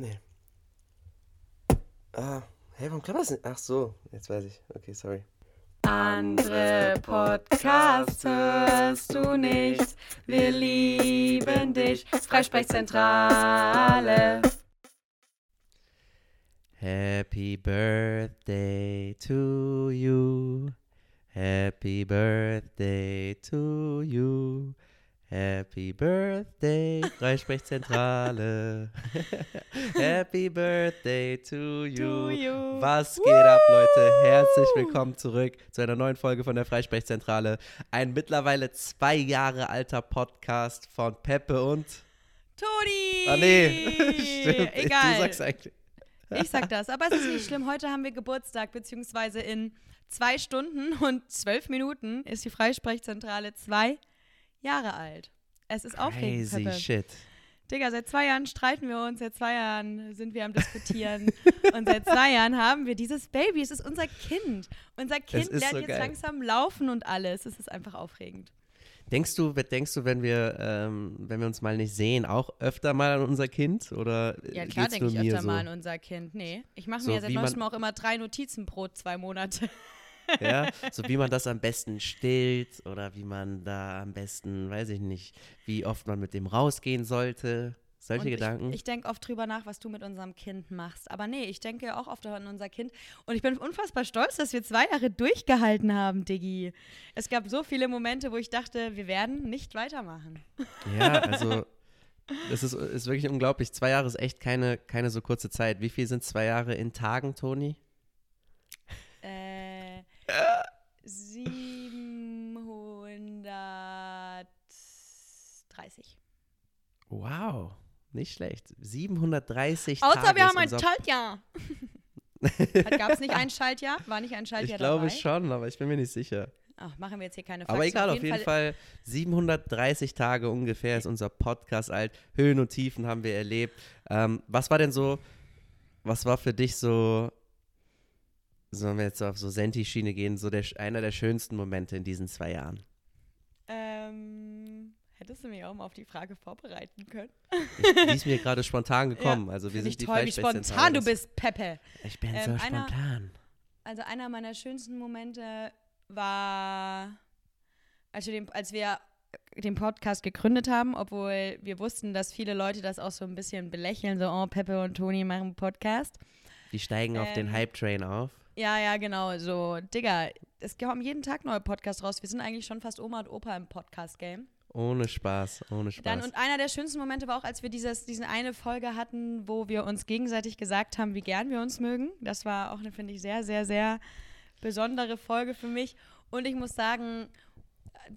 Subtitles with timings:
[0.00, 0.18] Nee.
[2.12, 2.42] Ah,
[2.76, 3.44] hey, warum klappt das nicht?
[3.44, 4.58] Ach so, jetzt weiß ich.
[4.74, 5.22] Okay, sorry.
[5.82, 9.94] Andere Podcasts hörst du nicht.
[10.24, 12.06] Wir lieben dich.
[12.06, 14.40] Freisprechzentrale.
[16.72, 20.70] Happy Birthday to you.
[21.34, 24.72] Happy Birthday to you.
[25.30, 28.90] Happy Birthday, Freisprechzentrale.
[29.94, 31.94] Happy Birthday to you.
[31.94, 32.80] To you.
[32.80, 34.10] Was geht ab, Leute?
[34.24, 37.58] Herzlich willkommen zurück zu einer neuen Folge von der Freisprechzentrale.
[37.92, 41.86] Ein mittlerweile zwei Jahre alter Podcast von Peppe und.
[42.56, 43.28] Toni!
[43.28, 43.92] Ah, nee.
[44.42, 44.74] Stimmt.
[44.74, 45.14] Egal.
[45.14, 45.72] Du sagst eigentlich.
[46.42, 47.70] Ich sag das, aber es ist nicht schlimm.
[47.70, 49.76] Heute haben wir Geburtstag, beziehungsweise in
[50.08, 53.98] zwei Stunden und zwölf Minuten ist die Freisprechzentrale zwei
[54.60, 55.30] Jahre alt.
[55.68, 57.06] Es ist aufregend, Crazy shit.
[57.70, 61.30] Digga, seit zwei Jahren streiten wir uns, seit zwei Jahren sind wir am Diskutieren
[61.72, 63.62] und seit zwei Jahren haben wir dieses Baby.
[63.62, 64.68] Es ist unser Kind.
[64.96, 65.98] Unser Kind lernt so jetzt geil.
[66.00, 67.46] langsam laufen und alles.
[67.46, 68.50] Es ist einfach aufregend.
[69.12, 72.92] Denkst du, denkst du, wenn wir, ähm, wenn wir uns mal nicht sehen, auch öfter
[72.94, 73.90] mal an unser Kind?
[73.92, 75.46] Oder Ja, klar denke ich öfter so?
[75.46, 76.34] mal an unser Kind.
[76.34, 79.68] Nee, ich mache So mir ja seit neuestem auch immer drei Notizen pro zwei Monate.
[80.40, 84.90] Ja, so wie man das am besten stillt oder wie man da am besten, weiß
[84.90, 87.76] ich nicht, wie oft man mit dem rausgehen sollte.
[88.02, 88.68] Solche Und Gedanken.
[88.70, 91.10] Ich, ich denke oft drüber nach, was du mit unserem Kind machst.
[91.10, 92.92] Aber nee, ich denke auch oft an unser Kind.
[93.26, 96.72] Und ich bin unfassbar stolz, dass wir zwei Jahre durchgehalten haben, Diggi.
[97.14, 100.40] Es gab so viele Momente, wo ich dachte, wir werden nicht weitermachen.
[100.98, 101.66] ja, also
[102.50, 103.72] es ist, ist wirklich unglaublich.
[103.72, 105.80] Zwei Jahre ist echt keine, keine so kurze Zeit.
[105.80, 107.76] Wie viel sind zwei Jahre in Tagen, Toni?
[109.20, 110.02] Äh,
[115.88, 116.18] 730.
[117.08, 117.72] Wow,
[118.12, 118.74] nicht schlecht.
[118.80, 121.42] 730 Außer Tage wir haben ein Schaltjahr.
[122.98, 123.98] Gab es nicht ein Schaltjahr?
[124.06, 125.16] War nicht ein Schaltjahr Ich glaube dabei?
[125.20, 126.50] schon, aber ich bin mir nicht sicher.
[126.76, 127.90] Ach, machen wir jetzt hier keine Aber Faxen.
[127.90, 128.74] egal, auf jeden, Fall,
[129.04, 132.12] 730 Tage ungefähr ist unser Podcast alt.
[132.34, 133.78] Höhen und Tiefen haben wir erlebt.
[134.08, 135.18] Ähm, was war denn so,
[136.04, 137.30] was war für dich so,
[138.70, 142.28] sollen wir jetzt auf so Senti-Schiene gehen, so der, einer der schönsten Momente in diesen
[142.28, 142.82] zwei Jahren?
[145.30, 147.30] Ähm, hättest du mich auch mal auf die Frage vorbereiten können?
[147.52, 149.48] Ich, die ist mir gerade spontan gekommen.
[149.50, 151.78] Also wir sind ich die toll, wie spontan du bist, Peppe.
[152.04, 153.30] Ich bin Ähm, so einer- spontan.
[153.84, 155.72] Also einer meiner schönsten Momente
[156.08, 157.16] war,
[158.12, 158.98] als wir, den, als wir
[159.56, 163.70] den Podcast gegründet haben, obwohl wir wussten, dass viele Leute das auch so ein bisschen
[163.70, 166.18] belächeln, so, oh, Peppe und Toni machen einen Podcast.
[166.72, 168.30] Die steigen auf den ähm, Hype-Train auf.
[168.56, 170.28] Ja, ja, genau, so, Digga,
[170.60, 172.20] es kommen jeden Tag neue Podcasts raus.
[172.22, 174.46] Wir sind eigentlich schon fast Oma und Opa im Podcast-Game.
[174.72, 176.04] Ohne Spaß, ohne Spaß.
[176.04, 179.48] Dann, und einer der schönsten Momente war auch, als wir dieses, diese eine Folge hatten,
[179.48, 182.10] wo wir uns gegenseitig gesagt haben, wie gern wir uns mögen.
[182.20, 183.98] Das war auch eine, finde ich, sehr, sehr, sehr
[184.60, 185.96] besondere Folge für mich.
[186.30, 187.28] Und ich muss sagen,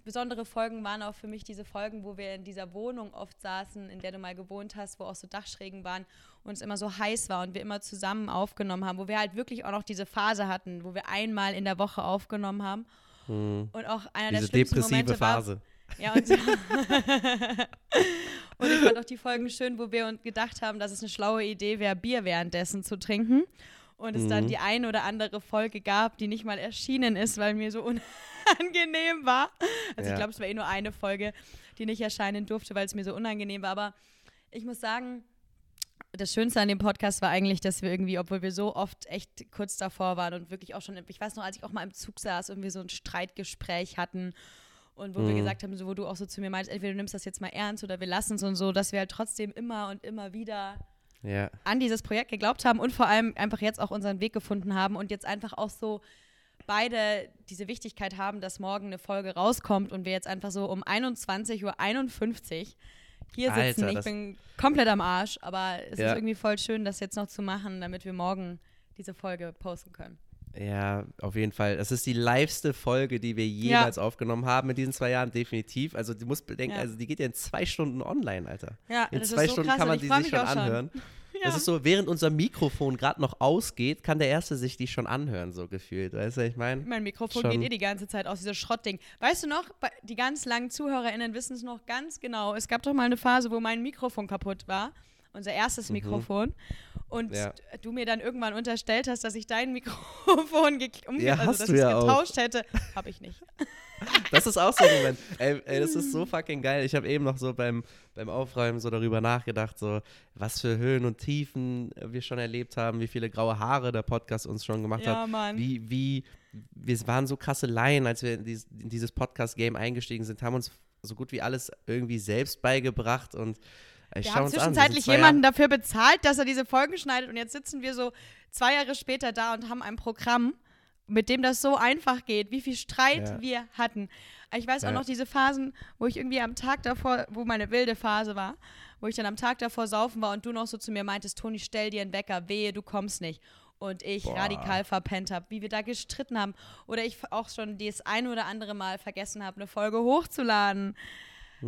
[0.03, 3.89] besondere Folgen waren auch für mich diese Folgen, wo wir in dieser Wohnung oft saßen,
[3.89, 6.05] in der du mal gewohnt hast, wo auch so Dachschrägen waren
[6.43, 9.35] und es immer so heiß war und wir immer zusammen aufgenommen haben, wo wir halt
[9.35, 12.85] wirklich auch noch diese Phase hatten, wo wir einmal in der Woche aufgenommen haben.
[13.27, 15.61] Hm, Und auch einer diese der schlimmsten depressive Momente war, Phase.
[15.99, 16.29] Ja, und,
[18.57, 21.09] und ich fand auch die Folgen schön, wo wir uns gedacht haben, dass es eine
[21.09, 23.43] schlaue Idee wäre, Bier währenddessen zu trinken.
[23.97, 24.49] Und es dann Mhm.
[24.49, 29.23] die ein oder andere Folge gab, die nicht mal erschienen ist, weil mir so unangenehm
[29.25, 29.49] war.
[29.95, 30.15] Also Ja.
[30.15, 31.31] ich glaube, es war eh nur eine Folge,
[31.77, 33.69] die nicht erscheinen durfte, weil es mir so unangenehm war.
[33.69, 33.93] Aber
[34.51, 35.23] ich muss sagen,
[36.11, 39.49] das Schönste an dem Podcast war eigentlich, dass wir irgendwie, obwohl wir so oft echt
[39.51, 41.93] kurz davor waren und wirklich auch schon, ich weiß noch, als ich auch mal im
[41.93, 44.33] Zug saß und wir so ein Streitgespräch hatten
[44.95, 45.37] und wo wir Mhm.
[45.37, 47.41] gesagt haben, so, wo du auch so zu mir meinst, entweder du nimmst das jetzt
[47.41, 50.33] mal ernst oder wir lassen es und so, dass wir halt trotzdem immer und immer
[50.33, 50.77] wieder
[51.23, 51.49] Ja.
[51.63, 54.95] an dieses Projekt geglaubt haben und vor allem einfach jetzt auch unseren Weg gefunden haben
[54.95, 56.01] und jetzt einfach auch so
[56.67, 60.83] beide diese Wichtigkeit haben, dass morgen eine Folge rauskommt und wir jetzt einfach so um
[60.83, 61.73] 21.51 Uhr
[63.35, 63.83] hier sitzen.
[63.85, 66.07] Alter, ich bin komplett am Arsch, aber es Ja.
[66.11, 68.59] ist irgendwie voll schön, das jetzt noch zu machen, damit wir morgen
[68.97, 70.17] diese Folge posten können.
[70.59, 71.77] Ja, auf jeden Fall.
[71.77, 75.95] Das ist die liveste Folge, die wir jemals aufgenommen haben in diesen zwei Jahren, definitiv.
[75.95, 76.81] Also du musst bedenken, Ja.
[76.81, 78.77] also die geht ja in zwei Stunden online, Alter.
[78.87, 80.89] Ja, In das zwei ist so Stunden krass kann man die sich schon anhören.
[81.35, 81.49] Ja.
[81.49, 85.07] Das ist so, während unser Mikrofon gerade noch ausgeht, kann der Erste sich die schon
[85.07, 86.13] anhören, so gefühlt.
[86.13, 86.83] Weißt du, was ich meine?
[86.83, 87.51] Mein Mikrofon Schon.
[87.51, 88.97] geht eh die ganze Zeit aus, dieses Schrottding.
[89.19, 89.65] Weißt du noch,
[90.03, 92.53] die ganz langen ZuhörerInnen wissen es noch ganz genau.
[92.55, 94.93] Es gab doch mal eine Phase, wo mein Mikrofon kaputt war
[95.33, 95.93] unser erstes Mhm.
[95.93, 96.53] Mikrofon.
[97.09, 97.53] Und Ja.
[97.81, 100.79] du mir dann irgendwann unterstellt hast, dass ich dein Mikrofon
[101.19, 102.01] Ja, also, dass du ja auch.
[102.01, 102.63] getauscht hätte.
[102.95, 103.41] Habe ich nicht.
[104.31, 105.19] Das ist auch so ein Moment.
[105.37, 106.83] Ey, ey, das ist so fucking geil.
[106.83, 107.85] Ich habe eben noch so beim,
[108.15, 110.01] beim Aufräumen so darüber nachgedacht, so
[110.35, 114.45] was für Höhen und Tiefen wir schon erlebt haben, wie viele graue Haare der Podcast
[114.45, 115.29] uns schon gemacht Ja, hat.
[115.29, 115.57] Mann.
[115.57, 116.23] Wie, wie,
[116.71, 120.69] wir waren so krasse Laien, als wir in dieses, dieses Podcast-Game eingestiegen sind, haben uns
[121.01, 123.57] so gut wie alles irgendwie selbst beigebracht und
[124.15, 127.81] ich Wir haben zwischenzeitlich jemanden dafür bezahlt, dass er diese Folgen schneidet und jetzt sitzen
[127.81, 128.11] wir so
[128.51, 130.53] zwei Jahre später da und haben ein Programm,
[131.07, 133.41] mit dem das so einfach geht, wie viel Streit Ja.
[133.41, 134.09] wir hatten.
[134.55, 134.93] Ich weiß auch Ja.
[134.93, 138.55] noch diese Phasen, wo ich irgendwie am Tag davor, wo meine wilde Phase war,
[139.01, 141.37] wo ich dann am Tag davor saufen war und du noch so zu mir meintest,
[141.39, 143.41] Toni, stell dir einen Wecker, wehe, du kommst nicht.
[143.79, 144.37] Und ich Boah.
[144.37, 146.53] radikal verpennt habe, wie wir da gestritten haben.
[146.87, 150.95] Oder ich auch schon das ein oder andere Mal vergessen habe, eine Folge hochzuladen.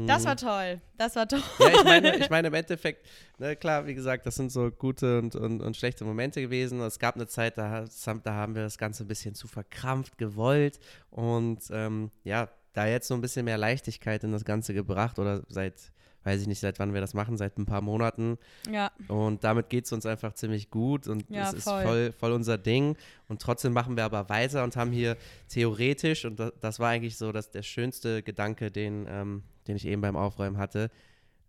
[0.08, 0.82] Das war toll.
[0.98, 1.42] Das war toll.
[1.60, 3.06] Ja, ich meine, ich meine im Endeffekt,
[3.38, 6.82] ne, klar, wie gesagt, das sind so gute und, und, und schlechte Momente gewesen.
[6.82, 7.86] Es gab eine Zeit, da,
[8.24, 13.08] da haben wir das Ganze ein bisschen zu verkrampft gewollt und ähm, ja, da jetzt
[13.08, 15.92] so ein bisschen mehr Leichtigkeit in das Ganze gebracht oder seit,
[16.26, 18.38] weiß ich nicht, seit wann wir das machen, seit ein paar Monaten.
[18.70, 18.92] Ja.
[19.08, 21.84] Und damit geht es uns einfach ziemlich gut und Ja, es ist voll.
[21.84, 22.98] voll, voll unser Ding.
[23.30, 25.16] Und trotzdem machen wir aber weiter und haben hier
[25.48, 29.86] theoretisch, und das, das war eigentlich so das, der schönste Gedanke, den, ähm, den ich
[29.86, 30.90] eben beim Aufräumen hatte,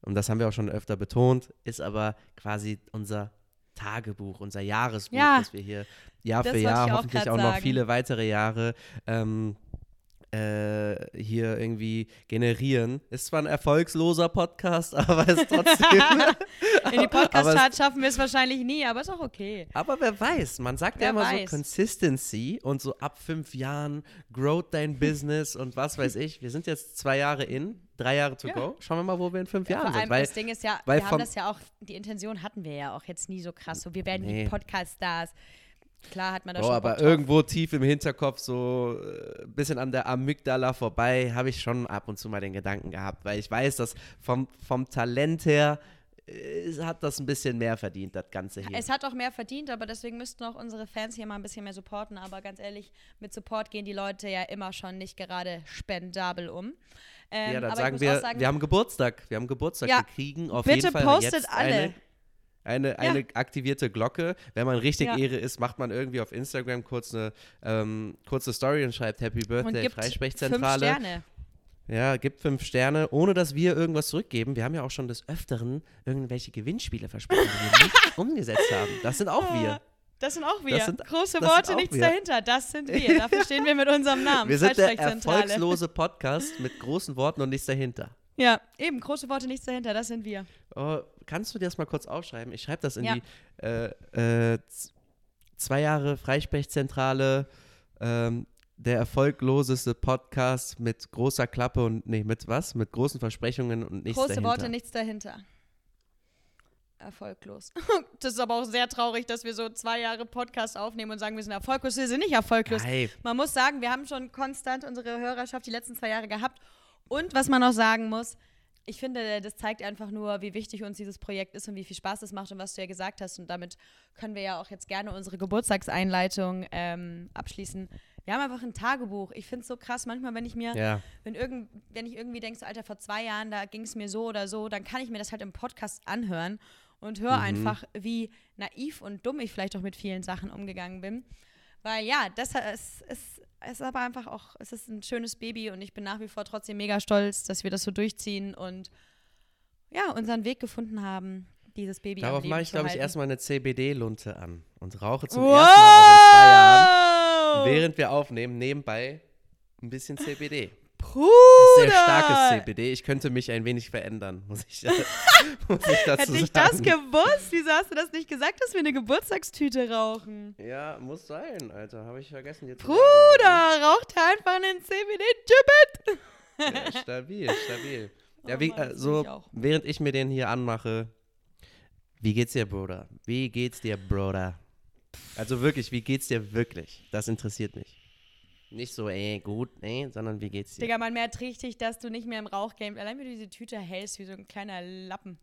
[0.03, 3.33] und das haben wir auch schon öfter betont, ist aber quasi unser
[3.75, 5.39] Tagebuch, unser Jahresbuch, Ja.
[5.39, 5.85] das wir hier
[6.23, 7.63] Jahr für Jahr, auch hoffentlich auch noch sagen.
[7.63, 8.75] viele weitere Jahre
[9.07, 9.57] ähm,
[10.37, 13.01] äh, hier irgendwie generieren.
[13.11, 16.03] Ist zwar ein erfolgsloser Podcast, aber ist trotzdem.
[16.93, 19.67] In die Podcast-Charts schaffen wir es wahrscheinlich nie, aber ist auch okay.
[19.75, 21.51] Aber wer weiß, man sagt Wer ja immer weiß.
[21.51, 24.03] so Consistency und so ab fünf Jahren
[24.33, 26.43] growt dein Business und was weiß ich.
[26.43, 28.55] Wir sind jetzt zwei Jahre in, drei Jahre to Ja.
[28.55, 28.77] go.
[28.81, 30.11] Schauen wir mal, wo wir in fünf Jahren Vor allem, sind.
[30.11, 32.97] Weil, das Ding ist ja, wir haben das ja auch, die Intention hatten wir ja
[32.97, 33.81] auch jetzt nie so krass.
[33.83, 34.45] So, wir werden Nee.
[34.45, 35.31] die Podcast-Stars.
[36.11, 39.79] Klar hat man da oh, schon aber irgendwo tief im Hinterkopf, so äh, ein bisschen
[39.79, 43.39] an der Amygdala vorbei, habe ich schon ab und zu mal den Gedanken gehabt, weil
[43.39, 45.81] ich weiß, dass vom, vom Talent her
[46.27, 48.77] äh, hat das ein bisschen mehr verdient, das Ganze hier.
[48.77, 51.65] Es hat auch mehr verdient, aber deswegen müssten auch unsere Fans hier mal ein bisschen
[51.65, 52.19] mehr supporten.
[52.19, 56.73] Aber ganz ehrlich, mit Support gehen die Leute ja immer schon nicht gerade spendabel um.
[57.31, 59.23] Ähm, ja, dann sagen wir, sagen, wir haben Geburtstag.
[59.29, 59.89] Wir haben Geburtstag.
[59.89, 61.75] Ja, wir kriegen auf bitte jeden Fall postet jetzt alle.
[61.75, 61.95] eine,
[62.67, 64.37] eine, eine aktivierte Glocke.
[64.55, 65.17] Wenn man richtig Ja.
[65.17, 67.33] Ehre ist, macht man irgendwie auf Instagram kurz eine
[67.63, 70.87] ähm, kurze Story und schreibt Happy Birthday gibt fünf Freisprechzentrale.
[70.87, 71.23] Sterne.
[71.89, 74.57] Ja, gibt fünf Sterne, ohne dass wir irgendwas zurückgeben.
[74.57, 78.91] Wir haben ja auch schon des Öfteren irgendwelche Gewinnspiele versprochen, die wir nicht umgesetzt haben.
[79.05, 79.81] Das sind auch wir.
[80.19, 80.81] Das sind auch wir.
[80.81, 82.01] sind- Große Worte, nichts wir.
[82.01, 82.43] dahinter.
[82.43, 83.19] Das sind wir.
[83.19, 84.49] Dafür stehen wir mit unserem Namen.
[84.51, 85.43] Wir sind der Freisprechzentrale.
[85.43, 88.11] erfolgslose Podcast mit großen Worten und nichts dahinter.
[88.37, 89.95] Ja, eben, große Worte, nichts dahinter.
[89.95, 90.45] Das sind wir.
[90.75, 92.53] Oh, kannst du dir das mal kurz aufschreiben?
[92.53, 93.15] Ich schreibe das in Ja.
[93.15, 93.23] die
[93.67, 94.59] äh, äh,
[95.57, 97.49] zwei Jahre Freisprechzentrale,
[98.01, 98.47] ähm,
[98.77, 102.75] der erfolgloseste Podcast mit großer Klappe und nee, mit was?
[102.75, 104.49] Mit großen Versprechungen und nichts Große dahinter.
[104.51, 105.39] Worte, nichts dahinter.
[106.99, 107.73] Erfolglos.
[108.21, 111.37] Das ist aber auch sehr traurig, dass wir so zwei Jahre Podcast aufnehmen und sagen,
[111.37, 111.97] wir sind erfolglos.
[111.97, 112.83] Wir sind nicht erfolglos.
[112.85, 116.61] Hey, Man muss sagen, wir haben schon konstant unsere Hörerschaft die letzten zwei Jahre gehabt.
[117.09, 118.37] Und was man auch sagen muss,
[118.89, 121.97] ich finde, das zeigt einfach nur, wie wichtig uns dieses Projekt ist und wie viel
[121.97, 123.39] Spaß es macht und was du ja gesagt hast.
[123.41, 123.77] Und damit
[124.15, 127.89] können wir ja auch jetzt gerne unsere Geburtstagseinleitung ähm, abschließen.
[128.25, 129.33] Wir haben einfach ein Tagebuch.
[129.33, 131.03] Ich finde es so krass, manchmal, wenn ich mir ja.
[131.25, 134.09] wenn, irgend, wenn ich irgendwie denke, so, Alter, vor zwei Jahren, da ging es mir
[134.09, 136.61] so oder so, dann kann ich mir das halt im Podcast anhören
[137.01, 137.43] und höre Mhm.
[137.43, 141.25] einfach, wie naiv und dumm ich vielleicht auch mit vielen Sachen umgegangen bin.
[141.83, 145.81] Weil ja, das ist, ist, ist aber einfach auch, es ist ein schönes Baby und
[145.83, 148.91] ich bin nach wie vor trotzdem mega stolz, dass wir das so durchziehen und
[149.91, 151.47] ja, unseren Weg gefunden haben,
[151.77, 155.81] dieses Baby Darauf mache ich, glaube ich, erstmal eine CBD-Lunte an und rauche zum ersten
[155.81, 157.67] Mal auch in zwei Jahren, Wow!
[157.67, 159.21] während wir aufnehmen, nebenbei
[159.83, 160.71] ein bisschen CBD.
[161.17, 161.31] Bruder!
[161.79, 162.93] Sehr starkes CBD.
[162.93, 164.83] Ich könnte mich ein wenig verändern, muss ich,
[165.69, 166.53] muss ich dazu Hätte ich sagen.
[166.53, 167.47] das gewusst?
[167.51, 170.55] Wieso hast du das nicht gesagt, dass wir eine Geburtstagstüte rauchen?
[170.59, 172.05] Ja, muss sein, Alter.
[172.05, 176.19] Habe ich vergessen zu Bruder, raucht er einfach einen CBD-Gibbet.
[176.59, 176.77] sagen.
[176.95, 178.11] Ja, stabil, stabil.
[178.47, 179.49] Ja, Oh wie, Mann, das will so, ich auch.
[179.51, 181.09] während ich mir den hier anmache,
[182.21, 183.09] wie geht's dir, Bruder?
[183.25, 184.57] Wie geht's dir, Bruder?
[185.35, 187.09] Also wirklich, wie geht's dir wirklich?
[187.11, 188.06] Das interessiert mich.
[188.71, 190.83] Nicht so, ey, gut, ey, sondern wie geht's dir?
[190.83, 193.79] Digga, man merkt richtig, dass du nicht mehr im Rauchgame, allein wie du diese Tüte
[193.79, 195.39] hältst, wie so ein kleiner Lappen.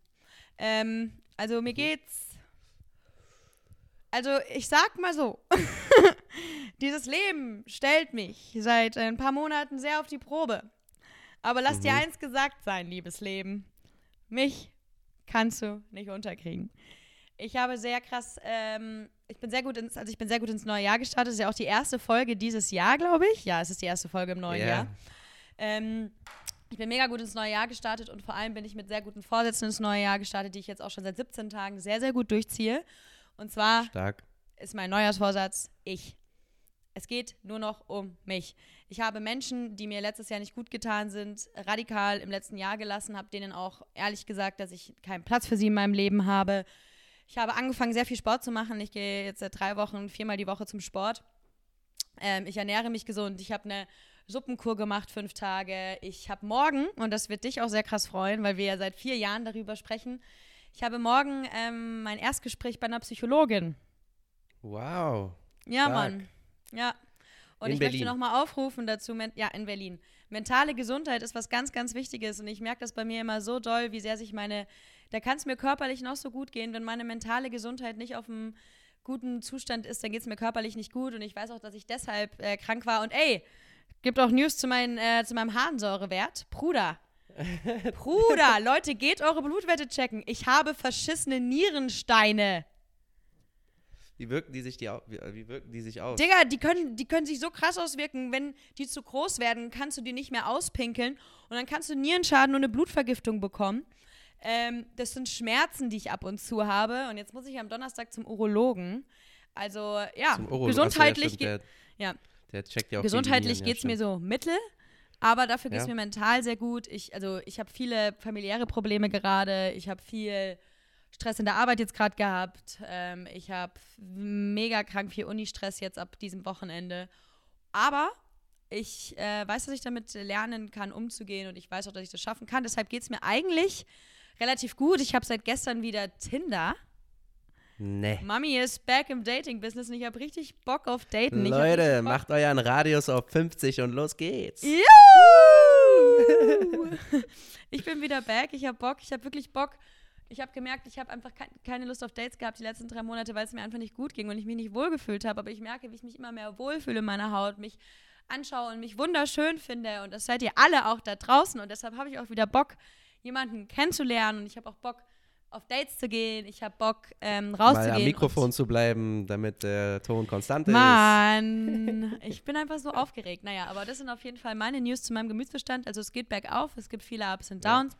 [0.57, 2.37] Ähm, also mir geht's.
[4.11, 5.39] Also ich sag mal so,
[6.81, 10.69] dieses Leben stellt mich seit ein paar Monaten sehr auf die Probe.
[11.41, 11.97] Aber lass dir Mhm.
[11.99, 13.65] eins gesagt sein, liebes Leben.
[14.29, 14.69] Mich
[15.25, 16.69] kannst du nicht unterkriegen.
[17.37, 20.49] Ich habe sehr krass, ähm, ich bin sehr gut ins, also ich bin sehr gut
[20.49, 21.29] ins neue Jahr gestartet.
[21.29, 23.43] Das ist ja auch die erste Folge dieses Jahr, glaube ich.
[23.45, 24.67] Ja, es ist die erste Folge im neuen Ja.
[24.67, 24.87] Jahr.
[25.57, 26.11] Ähm,
[26.69, 29.01] ich bin mega gut ins neue Jahr gestartet und vor allem bin ich mit sehr
[29.01, 31.99] guten Vorsätzen ins neue Jahr gestartet, die ich jetzt auch schon seit 17 Tagen sehr,
[31.99, 32.83] sehr gut durchziehe.
[33.37, 34.23] Und zwar Stark.
[34.57, 36.15] ist mein Neujahrsvorsatz ich.
[36.95, 38.55] Es geht nur noch um mich.
[38.87, 42.77] Ich habe Menschen, die mir letztes Jahr nicht gut getan sind, radikal im letzten Jahr
[42.77, 46.27] gelassen, habe denen auch ehrlich gesagt, dass ich keinen Platz für sie in meinem Leben
[46.27, 46.65] habe.
[47.27, 48.79] Ich habe angefangen, sehr viel Sport zu machen.
[48.79, 51.23] Ich gehe jetzt seit drei Wochen viermal die Woche zum Sport.
[52.21, 53.41] Ähm, ich ernähre mich gesund.
[53.41, 53.87] Ich habe eine
[54.27, 55.97] Suppenkur gemacht, fünf Tage.
[56.01, 58.95] Ich habe morgen, und das wird dich auch sehr krass freuen, weil wir ja seit
[58.95, 60.21] vier Jahren darüber sprechen,
[60.75, 63.75] ich habe morgen ähm, mein Erstgespräch bei einer Psychologin.
[64.63, 65.31] Wow.
[65.65, 65.93] Ja, Stark.
[65.93, 66.29] Mann.
[66.71, 66.95] Ja.
[67.59, 67.99] Und In ich Berlin.
[67.99, 69.99] möchte nochmal aufrufen dazu, ja, in Berlin.
[70.29, 73.59] Mentale Gesundheit ist was ganz, ganz Wichtiges und ich merke das bei mir immer so
[73.59, 74.67] doll, wie sehr sich meine,
[75.13, 78.27] da kann es mir körperlich noch so gut gehen, wenn meine mentale Gesundheit nicht auf
[78.27, 78.55] einem
[79.03, 81.75] guten Zustand ist, dann geht es mir körperlich nicht gut und ich weiß auch, dass
[81.75, 83.43] ich deshalb äh, krank war und ey,
[84.01, 86.49] gibt auch News zu, meinen, äh, zu meinem Harnsäurewert.
[86.49, 86.99] Bruder,
[87.95, 90.23] Bruder, Leute, geht eure Blutwerte checken.
[90.25, 92.65] Ich habe verschissene Nierensteine.
[94.17, 96.19] Wie wirken die sich, die, wie wirken die sich aus?
[96.19, 99.97] Digga, die können, die können sich so krass auswirken, wenn die zu groß werden, kannst
[99.97, 103.85] du die nicht mehr auspinkeln und dann kannst du Nierenschaden und eine Blutvergiftung bekommen.
[104.45, 107.69] Ähm, das sind Schmerzen, die ich ab und zu habe und jetzt muss ich am
[107.69, 109.05] Donnerstag zum Urologen.
[109.55, 111.59] Also ja, Zum Uro- gesundheitlich, Achso, ja,
[111.97, 112.13] ja,
[112.51, 114.53] der, checkt ja auch gesundheitlich geht es mir Nieren, so mittel,
[115.19, 115.93] aber dafür geht es Ja.
[115.93, 116.87] mir mental sehr gut.
[116.87, 120.57] Ich, also ich habe viele familiäre Probleme gerade, ich habe viel
[121.11, 125.97] Stress in der Arbeit jetzt gerade gehabt, ähm, ich habe mega krank viel Uni-Stress jetzt
[125.99, 127.07] ab diesem Wochenende.
[127.71, 128.11] Aber
[128.69, 132.09] ich äh, weiß, dass ich damit lernen kann, umzugehen und ich weiß auch, dass ich
[132.09, 132.63] das schaffen kann.
[132.63, 133.85] Deshalb geht es mir eigentlich
[134.39, 135.01] relativ gut.
[135.01, 136.75] Ich habe seit gestern wieder Tinder.
[137.77, 138.19] Nee.
[138.23, 141.45] Mami ist back im Dating-Business und ich habe richtig Bock auf Daten.
[141.45, 144.61] Leute, macht euren Radius auf 50 und los geht's.
[144.61, 144.79] Juhu!
[147.71, 148.49] ich bin wieder back.
[148.53, 148.97] Ich habe Bock.
[149.01, 149.71] Ich habe wirklich Bock.
[150.29, 153.03] Ich habe gemerkt, ich habe einfach kein, keine Lust auf Dates gehabt die letzten drei
[153.03, 155.39] Monate, weil es mir einfach nicht gut ging und ich mich nicht wohlgefühlt habe.
[155.39, 157.77] Aber ich merke, wie ich mich immer mehr wohlfühle in meiner Haut, mich
[158.29, 160.03] anschaue und mich wunderschön finde.
[160.03, 161.59] Und das seid ihr alle auch da draußen.
[161.59, 162.75] Und deshalb habe ich auch wieder Bock,
[163.23, 164.39] jemanden kennenzulernen.
[164.41, 164.97] Und ich habe auch Bock,
[165.49, 166.45] auf Dates zu gehen.
[166.47, 167.95] Ich habe Bock, ähm, Mal rauszugehen.
[167.95, 170.73] am Mikrofon zu bleiben, damit der Ton konstant ist.
[170.73, 173.43] Mann, ich bin einfach so aufgeregt.
[173.43, 175.85] Naja, aber das sind auf jeden Fall meine News zu meinem Gemütsbestand.
[175.87, 177.81] Also es geht bergauf, es gibt viele Ups und Ja.
[177.81, 177.95] Downs,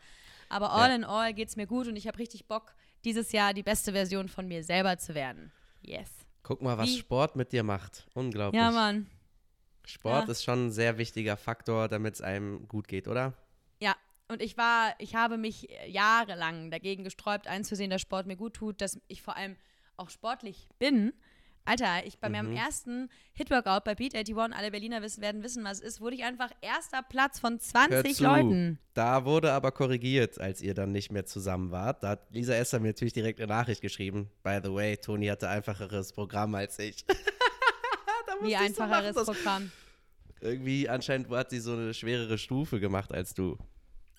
[0.48, 0.96] aber all Ja.
[0.96, 3.92] in all geht es mir gut und ich habe richtig Bock, dieses Jahr die beste
[3.92, 5.52] Version von mir selber zu werden.
[5.80, 6.10] Yes.
[6.42, 8.06] Guck mal, was Wie- Sport mit dir macht.
[8.14, 8.60] Unglaublich.
[8.60, 9.06] Ja, Mann.
[9.86, 10.32] Sport Ja.
[10.32, 13.34] ist schon ein sehr wichtiger Faktor, damit es einem gut geht, oder?
[13.80, 13.94] Ja,
[14.28, 18.54] und ich war, ich habe mich äh, jahrelang dagegen gesträubt, einzusehen, dass Sport mir gut
[18.54, 19.56] tut, dass ich vor allem
[19.96, 21.12] auch sportlich bin.
[21.66, 22.56] Alter, ich bei meinem Mhm.
[22.56, 26.22] ersten Hit-Workout bei Beat 81, alle Berliner wissen, werden wissen, was es ist, wurde ich
[26.24, 28.24] einfach erster Platz von Hör 20 zu.
[28.24, 28.78] Leuten.
[28.92, 32.02] Da wurde aber korrigiert, als ihr dann nicht mehr zusammen wart.
[32.02, 34.30] Da hat Lisa Esther mir natürlich direkt eine Nachricht geschrieben.
[34.42, 37.04] By the way, Toni hatte einfacheres Programm als ich.
[38.42, 39.72] Wie ich so einfacheres lachen, dass- Programm.
[40.40, 43.56] Irgendwie anscheinend hat sie so eine schwerere Stufe gemacht als du.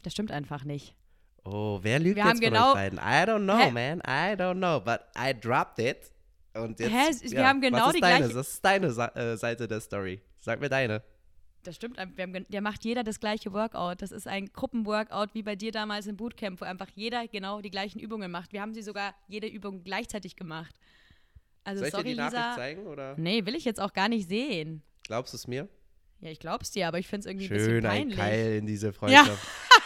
[0.06, 0.96] Das stimmt einfach nicht.
[1.44, 3.00] Oh, wer lügt Wir jetzt von genau- euch beiden?
[3.00, 3.72] I don't know, Hä?
[3.72, 4.00] man.
[4.02, 4.80] I don't know.
[4.80, 6.12] But I dropped it.
[6.54, 7.32] Und jetzt, Hä?
[7.32, 8.20] Wir haben genau die deine?
[8.28, 10.22] gleiche- Das ist deine äh, Seite der Story.
[10.40, 11.02] Sag mir deine.
[11.64, 11.98] Das stimmt.
[12.00, 14.04] Haben, der macht jeder das gleiche Workout.
[14.04, 17.72] Das ist ein Gruppenworkout wie bei dir damals im Bootcamp, wo einfach jeder genau die
[17.72, 18.54] gleichen Übungen macht.
[18.54, 20.76] Wir haben sie sogar jede Übung gleichzeitig gemacht.
[21.64, 22.56] Also Soll ich sorry, dir die Nachricht Lisa.
[22.56, 22.86] zeigen?
[22.86, 24.84] Oder Nee, will ich jetzt auch gar nicht sehen.
[25.08, 25.68] glaubst du es mir?
[26.22, 28.18] Ja, ich glaub's dir, aber ich find's irgendwie Schön ein ein bisschen peinlich.
[28.18, 29.30] Keil in diese Freundschaft.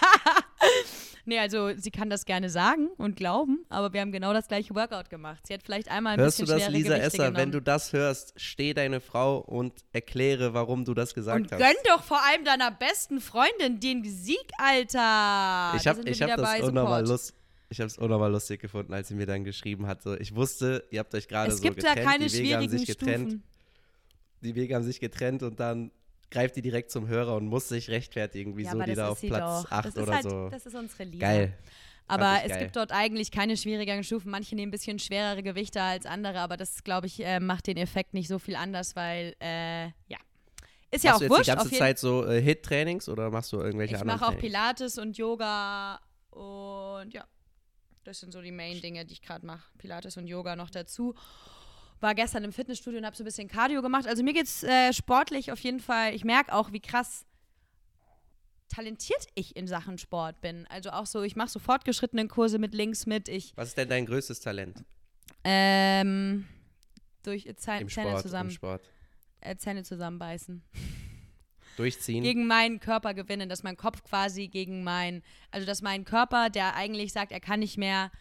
[1.26, 4.74] Nee, also sie kann das gerne sagen und glauben, aber wir haben genau das gleiche
[4.76, 5.46] Workout gemacht.
[5.48, 7.24] Sie hat vielleicht einmal ein Hörst du bisschen das, schwere Lisa Gewichte Esser?
[7.26, 7.52] Wenn genommen.
[7.52, 11.60] du das hörst, steh deine Frau und erkläre, warum du das gesagt und hast.
[11.60, 15.74] gönn doch vor allem deiner besten Freundin den Sieg, Alter.
[15.76, 17.34] ich Da habe ich hab das unnormal lust,
[17.70, 20.02] ich habe es unnormal lustig gefunden, als sie mir dann geschrieben hat.
[20.02, 22.56] So, ich wusste, ihr habt euch gerade Es so gibt da getrennt, keine die Wege
[22.56, 23.44] haben schwierigen sich getrennt, Stufen.
[24.42, 25.92] die Wege haben sich getrennt und dann
[26.32, 29.64] greift die direkt zum Hörer und muss sich rechtfertigen, wieso aber die da auf Platz
[29.64, 29.72] doch.
[29.72, 30.50] 8 das ist oder halt, so.
[30.50, 31.20] Das ist unsere Liebe.
[31.20, 31.58] Geil.
[32.08, 32.64] Aber ich es geil.
[32.64, 34.32] gibt dort eigentlich keine schwierigeren Stufen.
[34.32, 37.78] Manche nehmen ein bisschen schwerere Gewichte als andere, aber das, glaube ich, äh, macht den
[37.78, 40.18] Effekt nicht so viel anders, weil, äh, ja.
[40.92, 41.48] Ist ja machst auch du jetzt wurscht.
[41.48, 44.40] die ganze Zeit so äh, Hit-Trainings oder machst du irgendwelche Ich anderen mache auch?
[44.40, 46.00] Pilates und Yoga
[46.32, 47.26] und ja,
[48.04, 49.70] das sind so die Main-Dinge, die ich gerade mache.
[49.78, 51.14] Pilates und Yoga noch dazu.
[52.02, 54.08] War gestern im Fitnessstudio und habe so ein bisschen Cardio gemacht.
[54.08, 56.14] Also mir geht's äh, sportlich auf jeden Fall.
[56.16, 57.26] Ich merke auch, wie krass
[58.70, 60.66] talentiert ich in Sachen Sport bin.
[60.70, 63.28] Also auch so, ich mache so fortgeschrittene Kurse mit Links mit.
[63.28, 64.84] Ich, Was ist denn dein größtes Talent
[65.44, 66.48] ähm,
[67.24, 68.22] durch Zäh im Zähne Sport?
[68.22, 68.90] zusammen, Im Sport?
[69.42, 70.62] äh, Zähne zusammenbeißen.
[71.78, 72.24] Durchziehen?
[72.24, 76.76] Gegen meinen Körper gewinnen, dass mein Kopf quasi gegen mein, also dass mein Körper, der
[76.76, 78.12] eigentlich sagt, er kann nicht mehr,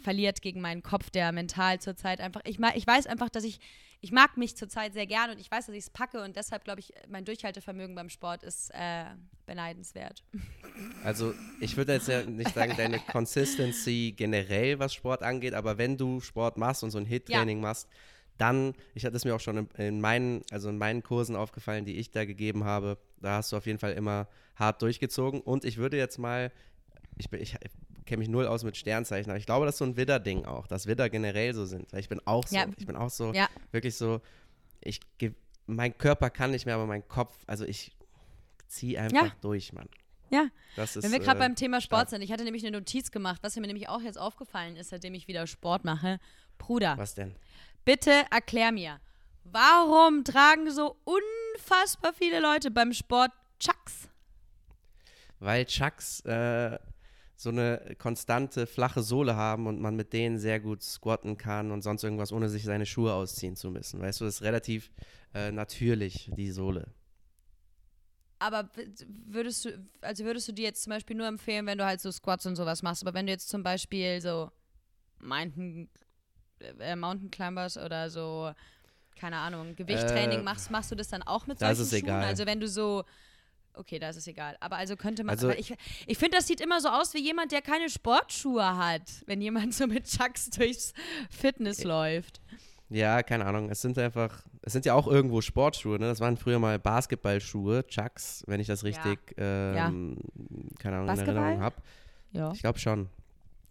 [0.00, 3.60] verliert gegen meinen Kopf, der mental zurzeit einfach, ich, ich weiß einfach, dass ich,
[4.00, 6.64] ich mag mich zurzeit sehr gerne und ich weiß, dass ich es packe und deshalb
[6.64, 9.04] glaube ich, mein Durchhaltevermögen beim Sport ist äh,
[9.46, 10.22] beneidenswert.
[11.04, 15.96] Also ich würde jetzt ja nicht sagen, deine Consistency generell, was Sport angeht, aber wenn
[15.96, 17.88] du Sport machst und so ein Hit-Training machst,
[18.38, 21.86] dann, ich hatte es mir auch schon in, in meinen, also in meinen Kursen aufgefallen,
[21.86, 25.40] die ich da gegeben habe, da hast du auf jeden Fall immer hart durchgezogen.
[25.40, 26.52] Und ich würde jetzt mal,
[27.16, 27.56] ich, bin- ich
[28.06, 30.66] kenne mich null aus mit Sternzeichen, aber ich glaube, das ist so ein Widder-Ding auch,
[30.66, 31.92] dass Widder generell so sind.
[31.92, 32.66] Weil ich bin auch so, Ja.
[32.76, 33.48] ich bin auch so, Ja.
[33.72, 34.20] wirklich so,
[34.80, 35.00] ich,
[35.66, 37.96] mein Körper kann nicht mehr, aber mein Kopf, also ich
[38.68, 39.32] ziehe einfach Ja.
[39.40, 39.88] durch, Mann.
[40.30, 42.76] Ja, Das ist, wenn wir gerade äh, beim Thema Sport sind, ich hatte nämlich eine
[42.76, 46.18] Notiz gemacht, was mir nämlich auch jetzt aufgefallen ist, seitdem ich wieder Sport mache.
[46.58, 47.36] Bruder, Was denn?
[47.84, 48.98] bitte erklär mir,
[49.44, 54.08] warum tragen so unfassbar viele Leute beim Sport Chucks?
[55.38, 56.78] Weil Chucks äh,
[57.36, 61.82] so eine konstante flache Sohle haben und man mit denen sehr gut squatten kann und
[61.82, 64.00] sonst irgendwas, ohne sich seine Schuhe ausziehen zu müssen.
[64.00, 64.90] Weißt du, das ist relativ
[65.34, 66.88] äh, natürlich, die Sohle.
[68.38, 68.68] Aber
[69.26, 72.10] würdest du, also würdest du dir jetzt zum Beispiel nur empfehlen, wenn du halt so
[72.12, 74.50] Squats und sowas machst, aber wenn du jetzt zum Beispiel so
[75.20, 75.88] Mountain,
[76.80, 78.52] äh, Mountain Climbers oder so,
[79.18, 82.02] keine Ahnung, Gewichttraining Äh, machst, machst du das dann auch mit solchen ist es Schuhen?
[82.02, 82.24] egal.
[82.24, 83.04] Also wenn du so,
[83.76, 84.56] okay, da ist es egal.
[84.60, 85.74] Aber also könnte man, Also- ich,
[86.06, 89.74] ich finde, das sieht immer so aus wie jemand, der keine Sportschuhe hat, wenn jemand
[89.74, 90.92] so mit Chucks durchs
[91.30, 92.40] Fitness läuft.
[92.88, 93.68] Ja, keine Ahnung.
[93.68, 96.06] Es sind einfach, es sind ja auch irgendwo Sportschuhe, ne?
[96.06, 100.18] Das waren früher mal Basketballschuhe, Chucks, wenn ich das richtig, ähm,
[100.78, 101.36] keine Ahnung, in Basketball?
[101.36, 101.76] Erinnerung habe.
[102.32, 102.52] Ja.
[102.52, 103.08] Ich glaube schon.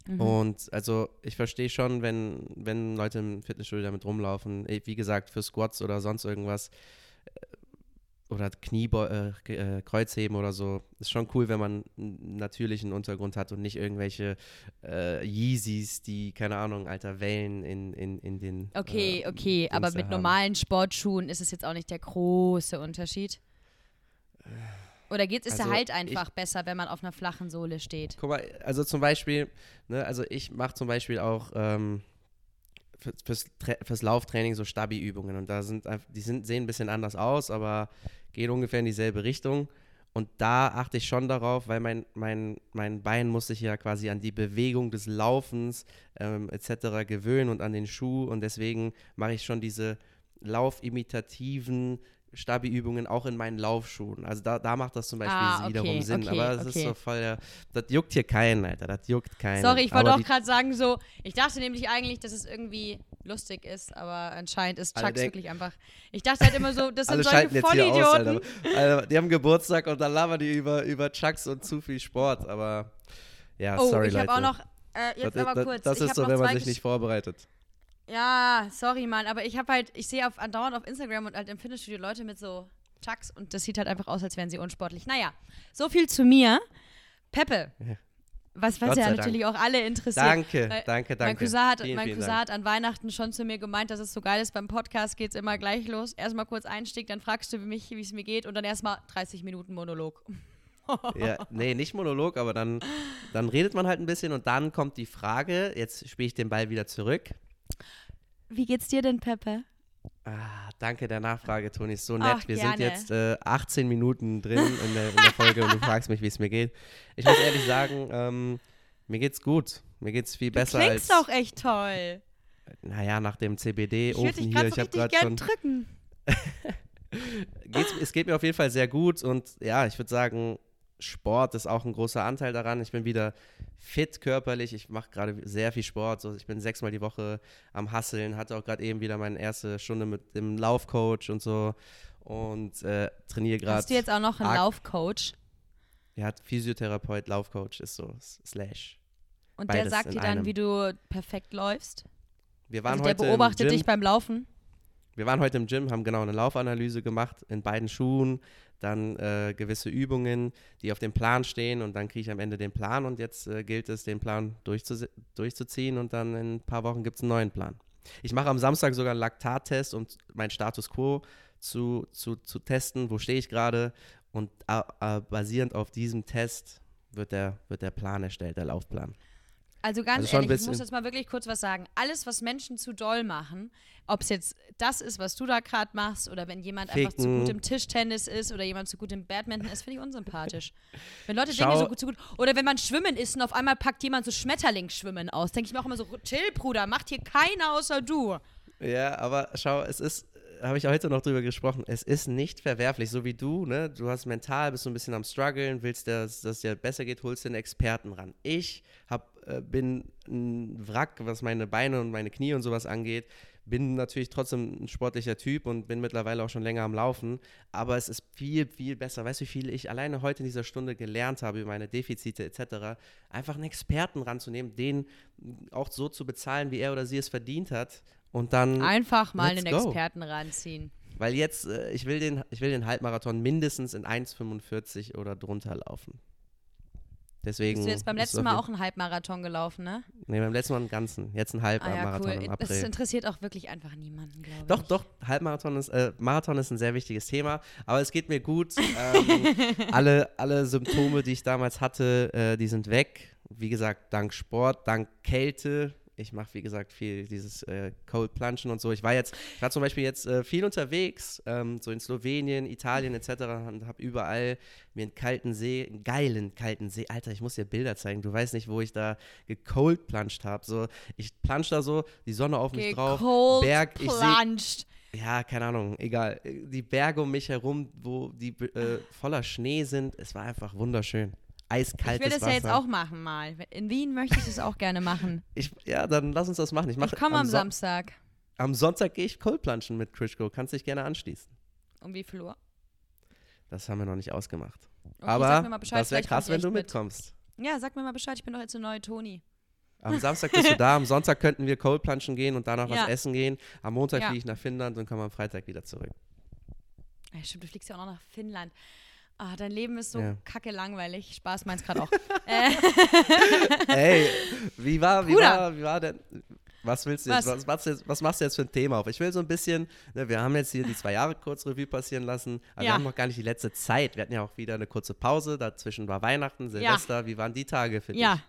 [0.08, 0.22] Mhm.
[0.22, 5.30] Und also ich verstehe schon, wenn, wenn Leute im Fitnessstudio damit rumlaufen, eh, wie gesagt,
[5.30, 6.70] für Squats oder sonst irgendwas
[7.26, 7.32] äh,
[8.30, 13.38] oder Kniebeu äh, äh, Kreuzheben oder so, ist schon cool, wenn man einen natürlichen Untergrund
[13.38, 14.36] hat und nicht irgendwelche
[14.84, 19.88] äh, Yeezys, die, keine Ahnung, alter Wellen in, in, in den Okay, äh, okay, aber
[19.88, 20.12] Dings da mit haben.
[20.12, 23.40] normalen Sportschuhen ist es jetzt auch nicht der große Unterschied.
[25.10, 28.18] Oder geht, ist der Also Halt einfach besser, wenn man auf einer flachen Sohle steht?
[28.20, 29.50] Guck mal, also zum Beispiel,
[29.88, 32.02] ne, also ich mache zum Beispiel auch ähm,
[33.24, 33.46] fürs,
[33.84, 37.90] fürs Lauftraining so Stabi-Übungen und da sind die sind, sehen ein bisschen anders aus, aber
[38.34, 39.68] gehen ungefähr in dieselbe Richtung.
[40.14, 44.10] Und da achte ich schon darauf, weil mein, mein, mein Bein muss sich ja quasi
[44.10, 45.86] an die Bewegung des Laufens
[46.22, 47.06] ähm, etc.
[47.06, 49.98] gewöhnen und an den Schuh und deswegen mache ich schon diese
[50.40, 52.00] laufimitativen
[52.36, 54.26] Stabi-Übungen auch in meinen Laufschuhen.
[54.26, 56.28] Also da, da macht das zum Beispiel Ah, okay, wiederum Sinn.
[56.28, 56.84] okay, aber es ist okay.
[56.86, 57.38] so voll, der-
[57.74, 58.88] das juckt hier keinen, Alter.
[58.88, 59.62] Das juckt keinen.
[59.64, 63.00] Sorry, ich wollte Aber auch gerade sagen, so, ich dachte nämlich eigentlich, dass es irgendwie
[63.24, 65.72] lustig ist, aber anscheinend ist Chucks wirklich einfach.
[66.12, 68.28] Ich dachte halt immer so, das sind solche hier aus, Vollidioten.
[68.28, 68.42] Alter.
[68.78, 69.08] Alter.
[69.08, 72.48] Die haben Geburtstag und dann labern die über, über Chucks und zu viel Sport.
[72.48, 72.92] Aber
[73.58, 74.28] ja, oh, sorry, ich Leute.
[74.32, 74.60] habe auch noch,
[74.94, 75.82] äh, jetzt das, aber das, kurz.
[75.84, 77.48] das ich ist so, wenn man sich nicht vorbereitet.
[78.08, 81.50] Ja, sorry, Mann, aber ich habe halt, ich sehe auf andauernd auf Instagram und halt
[81.50, 82.70] im Fitnessstudio Leute mit so
[83.04, 85.08] Chucks und das sieht halt einfach aus, als wären sie unsportlich.
[85.08, 85.34] Naja,
[85.74, 86.60] so viel zu mir.
[87.32, 87.98] Peppe, Ja.
[88.54, 89.18] was, was ja Dank.
[89.18, 90.26] natürlich auch alle interessiert.
[90.26, 91.26] Danke, Weil danke, danke.
[91.26, 92.40] Mein Cousin, hat, vielen, mein Cousin Dank.
[92.42, 94.54] hat an Weihnachten schon zu mir gemeint, dass es so geil ist.
[94.54, 96.14] Beim Podcast geht es immer gleich los.
[96.14, 99.44] Erstmal kurz Einstieg, dann fragst du mich, wie es mir geht und dann erstmal 30
[99.44, 100.24] Minuten Monolog.
[101.16, 102.80] Ja, nee, nicht Monolog, aber dann,
[103.34, 106.48] dann redet man halt ein bisschen und dann kommt die Frage, jetzt spiele ich den
[106.48, 107.32] Ball wieder zurück.
[108.50, 109.64] Wie geht's dir denn, Peppe?
[110.24, 112.28] Ah, danke der Nachfrage, Toni, ist so nett.
[112.32, 112.72] Ach, Wir gerne.
[112.78, 116.22] sind jetzt äh, 18 Minuten drin in der, in der Folge und du fragst mich,
[116.22, 116.72] wie es mir geht.
[117.16, 118.60] Ich muss ehrlich sagen, ähm,
[119.08, 119.82] mir geht's gut.
[120.00, 122.22] Mir geht's viel Du besser als, klingst auch echt toll.
[122.82, 124.52] naja, nach dem CBD-Ofen hier.
[124.52, 125.88] gerade Ich so habe gerade schon drücken.
[128.02, 130.58] es geht mir auf jeden Fall sehr gut und ja, ich würde sagen,
[131.00, 132.82] Sport ist auch ein großer Anteil daran.
[132.82, 133.34] Ich bin wieder
[133.78, 134.74] fit körperlich.
[134.74, 136.22] Ich mache gerade sehr viel Sport.
[136.22, 137.40] So, ich bin sechsmal die Woche
[137.74, 138.38] am Hasseln.
[138.38, 141.76] Hatte auch gerade eben wieder meine erste Stunde mit dem Laufcoach und so
[142.22, 143.78] und äh, trainiere gerade.
[143.78, 145.34] Hast du jetzt auch noch einen Laufcoach?
[146.16, 148.98] Er hat Physiotherapeut, Laufcoach ist so slash.
[149.58, 150.46] Und der Beides sagt in dir dann, einem.
[150.46, 152.06] wie du perfekt läufst?
[152.68, 154.48] Wir waren Also der heute beobachtet dich beim Laufen?
[155.16, 158.42] Wir waren heute im Gym, haben genau eine Laufanalyse gemacht in beiden Schuhen,
[158.80, 160.52] dann äh, gewisse Übungen,
[160.82, 163.48] die auf dem Plan stehen und dann kriege ich am Ende den Plan und jetzt
[163.48, 167.24] äh, gilt es, den Plan durchzu durchzuziehen und dann in ein paar Wochen gibt es
[167.24, 167.76] einen neuen Plan.
[168.22, 171.22] Ich mache am Samstag sogar einen Laktattest, um meinen Status quo
[171.60, 173.94] zu, zu, zu testen, wo stehe ich gerade
[174.32, 174.52] und
[175.30, 179.16] basierend auf diesem Test wird der, wird der Plan erstellt, der Laufplan.
[179.86, 181.86] Also ganz Also ehrlich, ich muss jetzt mal wirklich kurz was sagen.
[181.94, 183.72] Alles, was Menschen zu doll machen,
[184.08, 187.22] ob es jetzt das ist, was du da gerade machst, oder wenn jemand einfach zu
[187.22, 187.40] Ficken.
[187.42, 190.74] gut im Tischtennis ist oder jemand zu gut im Badminton ist, finde ich unsympathisch.
[191.28, 192.16] Wenn Leute Schau- denken, so gut, zu gut.
[192.40, 195.74] Oder wenn man schwimmen ist und auf einmal packt jemand so Schmetterlingsschwimmen aus, denke ich
[195.74, 198.38] mir auch immer so, chill, Bruder, macht hier keiner außer du.
[198.80, 200.26] Ja, aber schau, es ist,
[200.62, 203.90] habe ich heute noch drüber gesprochen, es ist nicht verwerflich, so wie du, ne?
[203.90, 207.22] Du hast mental, bist so ein bisschen am struggeln, willst, dass es dir besser geht,
[207.24, 208.34] holst einen Experten ran.
[208.42, 213.26] Ich hab, äh, bin ein Wrack, was meine Beine und meine Knie und sowas angeht.
[213.68, 217.40] Bin natürlich trotzdem ein sportlicher Typ und bin mittlerweile auch schon länger am Laufen,
[217.72, 219.26] aber es ist viel, viel besser.
[219.26, 222.44] Weißt du, wie viel ich alleine heute in dieser Stunde gelernt habe über meine Defizite
[222.44, 223.00] etc.
[223.30, 225.08] Einfach einen Experten ranzunehmen, den
[225.72, 229.50] auch so zu bezahlen, wie er oder sie es verdient hat und dann Einfach mal
[229.58, 229.78] einen go.
[229.78, 230.92] Experten ranziehen.
[231.18, 235.76] weil jetzt, äh, ich will den, ich will den Halbmarathon mindestens in 1,45 oder drunter
[235.76, 236.20] laufen.
[237.46, 237.80] Deswegen.
[237.80, 240.04] Bist du jetzt beim letzten Mal auch einen Halbmarathon gelaufen, ne?
[240.28, 241.34] Nee, beim letzten Mal einen ganzen.
[241.34, 242.56] Jetzt ein Ah ja, Halbmarathon im cool.
[242.60, 242.86] Das April.
[242.86, 244.68] interessiert auch wirklich einfach niemanden, glaube ich.
[244.68, 248.40] Doch, doch, Halbmarathon ist, äh, Marathon ist ein sehr wichtiges Thema, aber es geht mir
[248.40, 248.74] gut.
[248.98, 253.36] Ähm, alle, alle Symptome, die ich damals hatte, äh, die sind weg.
[253.50, 255.94] Wie gesagt, dank Sport, dank Kälte.
[256.18, 258.92] Ich mache, wie gesagt, viel dieses äh, Cold Plunchen und so.
[258.92, 262.66] Ich war jetzt, ich war zum Beispiel jetzt äh, viel unterwegs, ähm, so in Slowenien,
[262.66, 263.30] Italien etc.
[263.68, 264.58] und habe überall
[264.94, 267.06] mir einen kalten See, einen geilen kalten See.
[267.10, 268.22] Alter, ich muss dir Bilder zeigen.
[268.22, 270.66] Du weißt nicht, wo ich da gecold plunged habe.
[270.66, 275.66] So, ich plansch da so, die Sonne auf mich drauf, Berg, ich sehe ja, keine
[275.66, 276.42] Ahnung, egal.
[276.44, 281.34] Die Berge um mich herum, wo die äh, voller Schnee sind, es war einfach wunderschön.
[281.76, 282.50] Eiskaltes Ich will das Wasser.
[282.52, 283.56] ja jetzt auch machen mal.
[283.70, 285.44] In Wien möchte ich das auch gerne machen.
[285.56, 286.90] Ich, ja, dann lass uns das machen.
[286.90, 288.14] Ich, mach, Ich komme am Son- Samstag.
[288.58, 290.50] Am Sonntag gehe ich Coldplunchen mit Krishko.
[290.50, 291.52] Kannst dich gerne anschließen.
[292.02, 292.56] Um wie viel Uhr?
[293.70, 294.88] Das haben wir noch nicht ausgemacht.
[295.20, 296.86] Okay, Aber Bescheid, das wäre krass, wenn du mit.
[296.86, 297.34] mitkommst.
[297.58, 298.38] Ja, sag mir mal Bescheid.
[298.38, 299.42] Ich bin doch jetzt eine neue Toni.
[300.02, 303.04] Am Samstag bist du da, am Sonntag könnten wir Coldplunchen gehen und danach Ja.
[303.04, 303.58] was essen gehen.
[303.82, 304.28] Am Montag Ja.
[304.28, 306.12] fliege ich nach Finnland und komme am Freitag wieder zurück.
[307.34, 308.72] Ja, stimmt, du fliegst ja auch noch nach Finnland.
[309.38, 310.38] Ah, dein Leben ist so Ja.
[310.46, 311.36] kacke langweilig.
[311.36, 312.12] Spaß meins gerade auch.
[312.48, 312.70] äh,
[313.88, 314.30] Ey,
[314.78, 315.46] wie war, wie Bruder.
[315.58, 316.20] war, wie war denn,
[316.84, 317.58] was willst du jetzt, Was?
[317.58, 319.08] was, machst du jetzt, was machst du jetzt für ein Thema auf?
[319.08, 321.88] Ich will so ein bisschen, ne, wir haben jetzt hier die zwei Jahre kurz Revue
[321.88, 322.94] passieren lassen, aber wir Ja.
[322.94, 324.16] haben noch gar nicht die letzte Zeit.
[324.16, 327.66] Wir hatten ja auch wieder eine kurze Pause, dazwischen war Weihnachten, Silvester, wie waren die
[327.66, 328.42] Tage für ja, dich?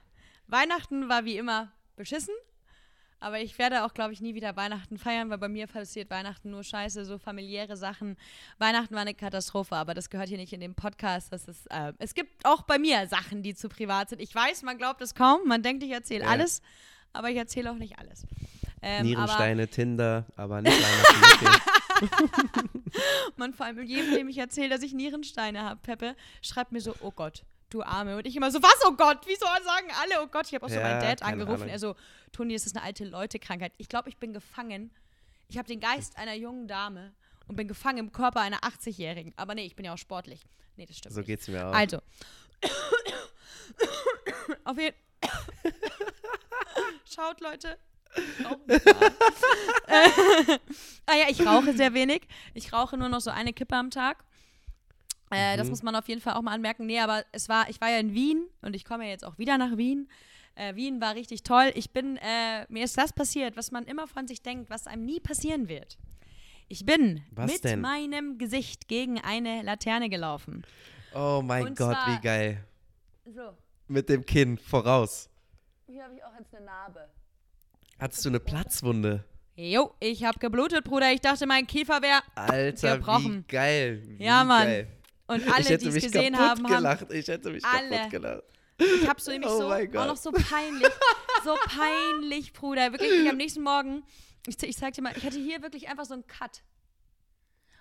[0.48, 2.34] Weihnachten war wie immer beschissen.
[3.18, 6.50] Aber ich werde auch, glaube ich, nie wieder Weihnachten feiern, weil bei mir passiert Weihnachten
[6.50, 8.16] nur Scheiße, so familiäre Sachen.
[8.58, 11.32] Weihnachten war eine Katastrophe, aber das gehört hier nicht in den Podcast.
[11.32, 14.20] Das ist, äh, es gibt auch bei mir Sachen, die zu privat sind.
[14.20, 15.40] Ich weiß, man glaubt es kaum.
[15.46, 16.30] Man denkt, ich erzähle Ja.
[16.30, 16.60] alles,
[17.14, 18.26] aber ich erzähle auch nicht alles.
[18.82, 21.62] Ähm, aber Nierensteine, Tinder, aber nicht Weihnachten.
[23.36, 26.94] Man vor allem jedem, dem ich erzähle, dass ich Nierensteine habe, Peppe, schreibt mir so,
[27.00, 28.16] oh Gott, du Arme.
[28.16, 30.46] Und ich immer so, was, oh Gott, wieso sagen alle, oh Gott.
[30.46, 31.62] Ich habe auch so Ja, meinen Dad angerufen.
[31.62, 31.68] Ahnung.
[31.68, 31.94] Er so,
[32.32, 33.72] Toni, das ist eine alte Leute-Krankheit.
[33.78, 34.90] Ich glaube, ich bin gefangen.
[35.48, 37.12] Ich habe den Geist einer jungen Dame
[37.46, 39.32] und bin gefangen im Körper einer 80-Jährigen.
[39.36, 40.40] Aber nee, ich bin ja auch sportlich.
[40.76, 41.28] Nee, das stimmt so nicht.
[41.28, 41.72] geht's mir auch.
[41.72, 41.98] Also.
[44.64, 44.96] Auf jeden
[47.04, 47.78] Schaut, Leute.
[48.68, 48.76] Äh,
[51.06, 52.22] ah ja, ich rauche sehr wenig.
[52.54, 54.24] Ich rauche nur noch so eine Kippe am Tag.
[55.30, 55.70] Äh, Das Mhm.
[55.70, 56.86] muss man auf jeden Fall auch mal anmerken.
[56.86, 59.38] Nee, aber es war, ich war ja in Wien und ich komme ja jetzt auch
[59.38, 60.08] wieder nach Wien.
[60.54, 61.70] Äh, Wien war richtig toll.
[61.74, 65.04] Ich bin, äh, mir ist das passiert, was man immer von sich denkt, was einem
[65.04, 65.98] nie passieren wird.
[66.68, 67.80] Ich bin Was mit denn?
[67.80, 70.64] meinem Gesicht gegen eine Laterne gelaufen.
[71.14, 72.64] Oh mein Und Gott, zwar- wie geil.
[73.26, 73.56] So,
[73.88, 75.28] Mit dem Kinn voraus.
[75.86, 77.08] hier habe ich auch jetzt eine Narbe.
[77.98, 79.24] Hattest du eine Platzwunde?
[79.56, 81.12] Jo, ich habe geblutet, Bruder.
[81.12, 82.20] Ich dachte, mein Kiefer wäre.
[82.34, 83.44] Alter, Gebrochen.
[83.48, 84.02] wie geil.
[84.04, 84.66] Wie Ja, Mann.
[84.66, 84.88] Geil.
[85.28, 86.76] Und alle, die es gesehen haben, haben.
[86.76, 87.12] gelacht.
[87.12, 87.90] Ich hätte mich Alle.
[87.90, 88.42] kaputt gelacht.
[88.78, 89.72] Ich habe so nämlich Oh so.
[89.72, 90.88] Auch noch so peinlich.
[91.44, 92.92] So peinlich, Bruder.
[92.92, 94.02] Wirklich, ich am nächsten Morgen.
[94.46, 96.62] Ich, ich zeig dir mal, ich hatte hier wirklich einfach so einen Cut.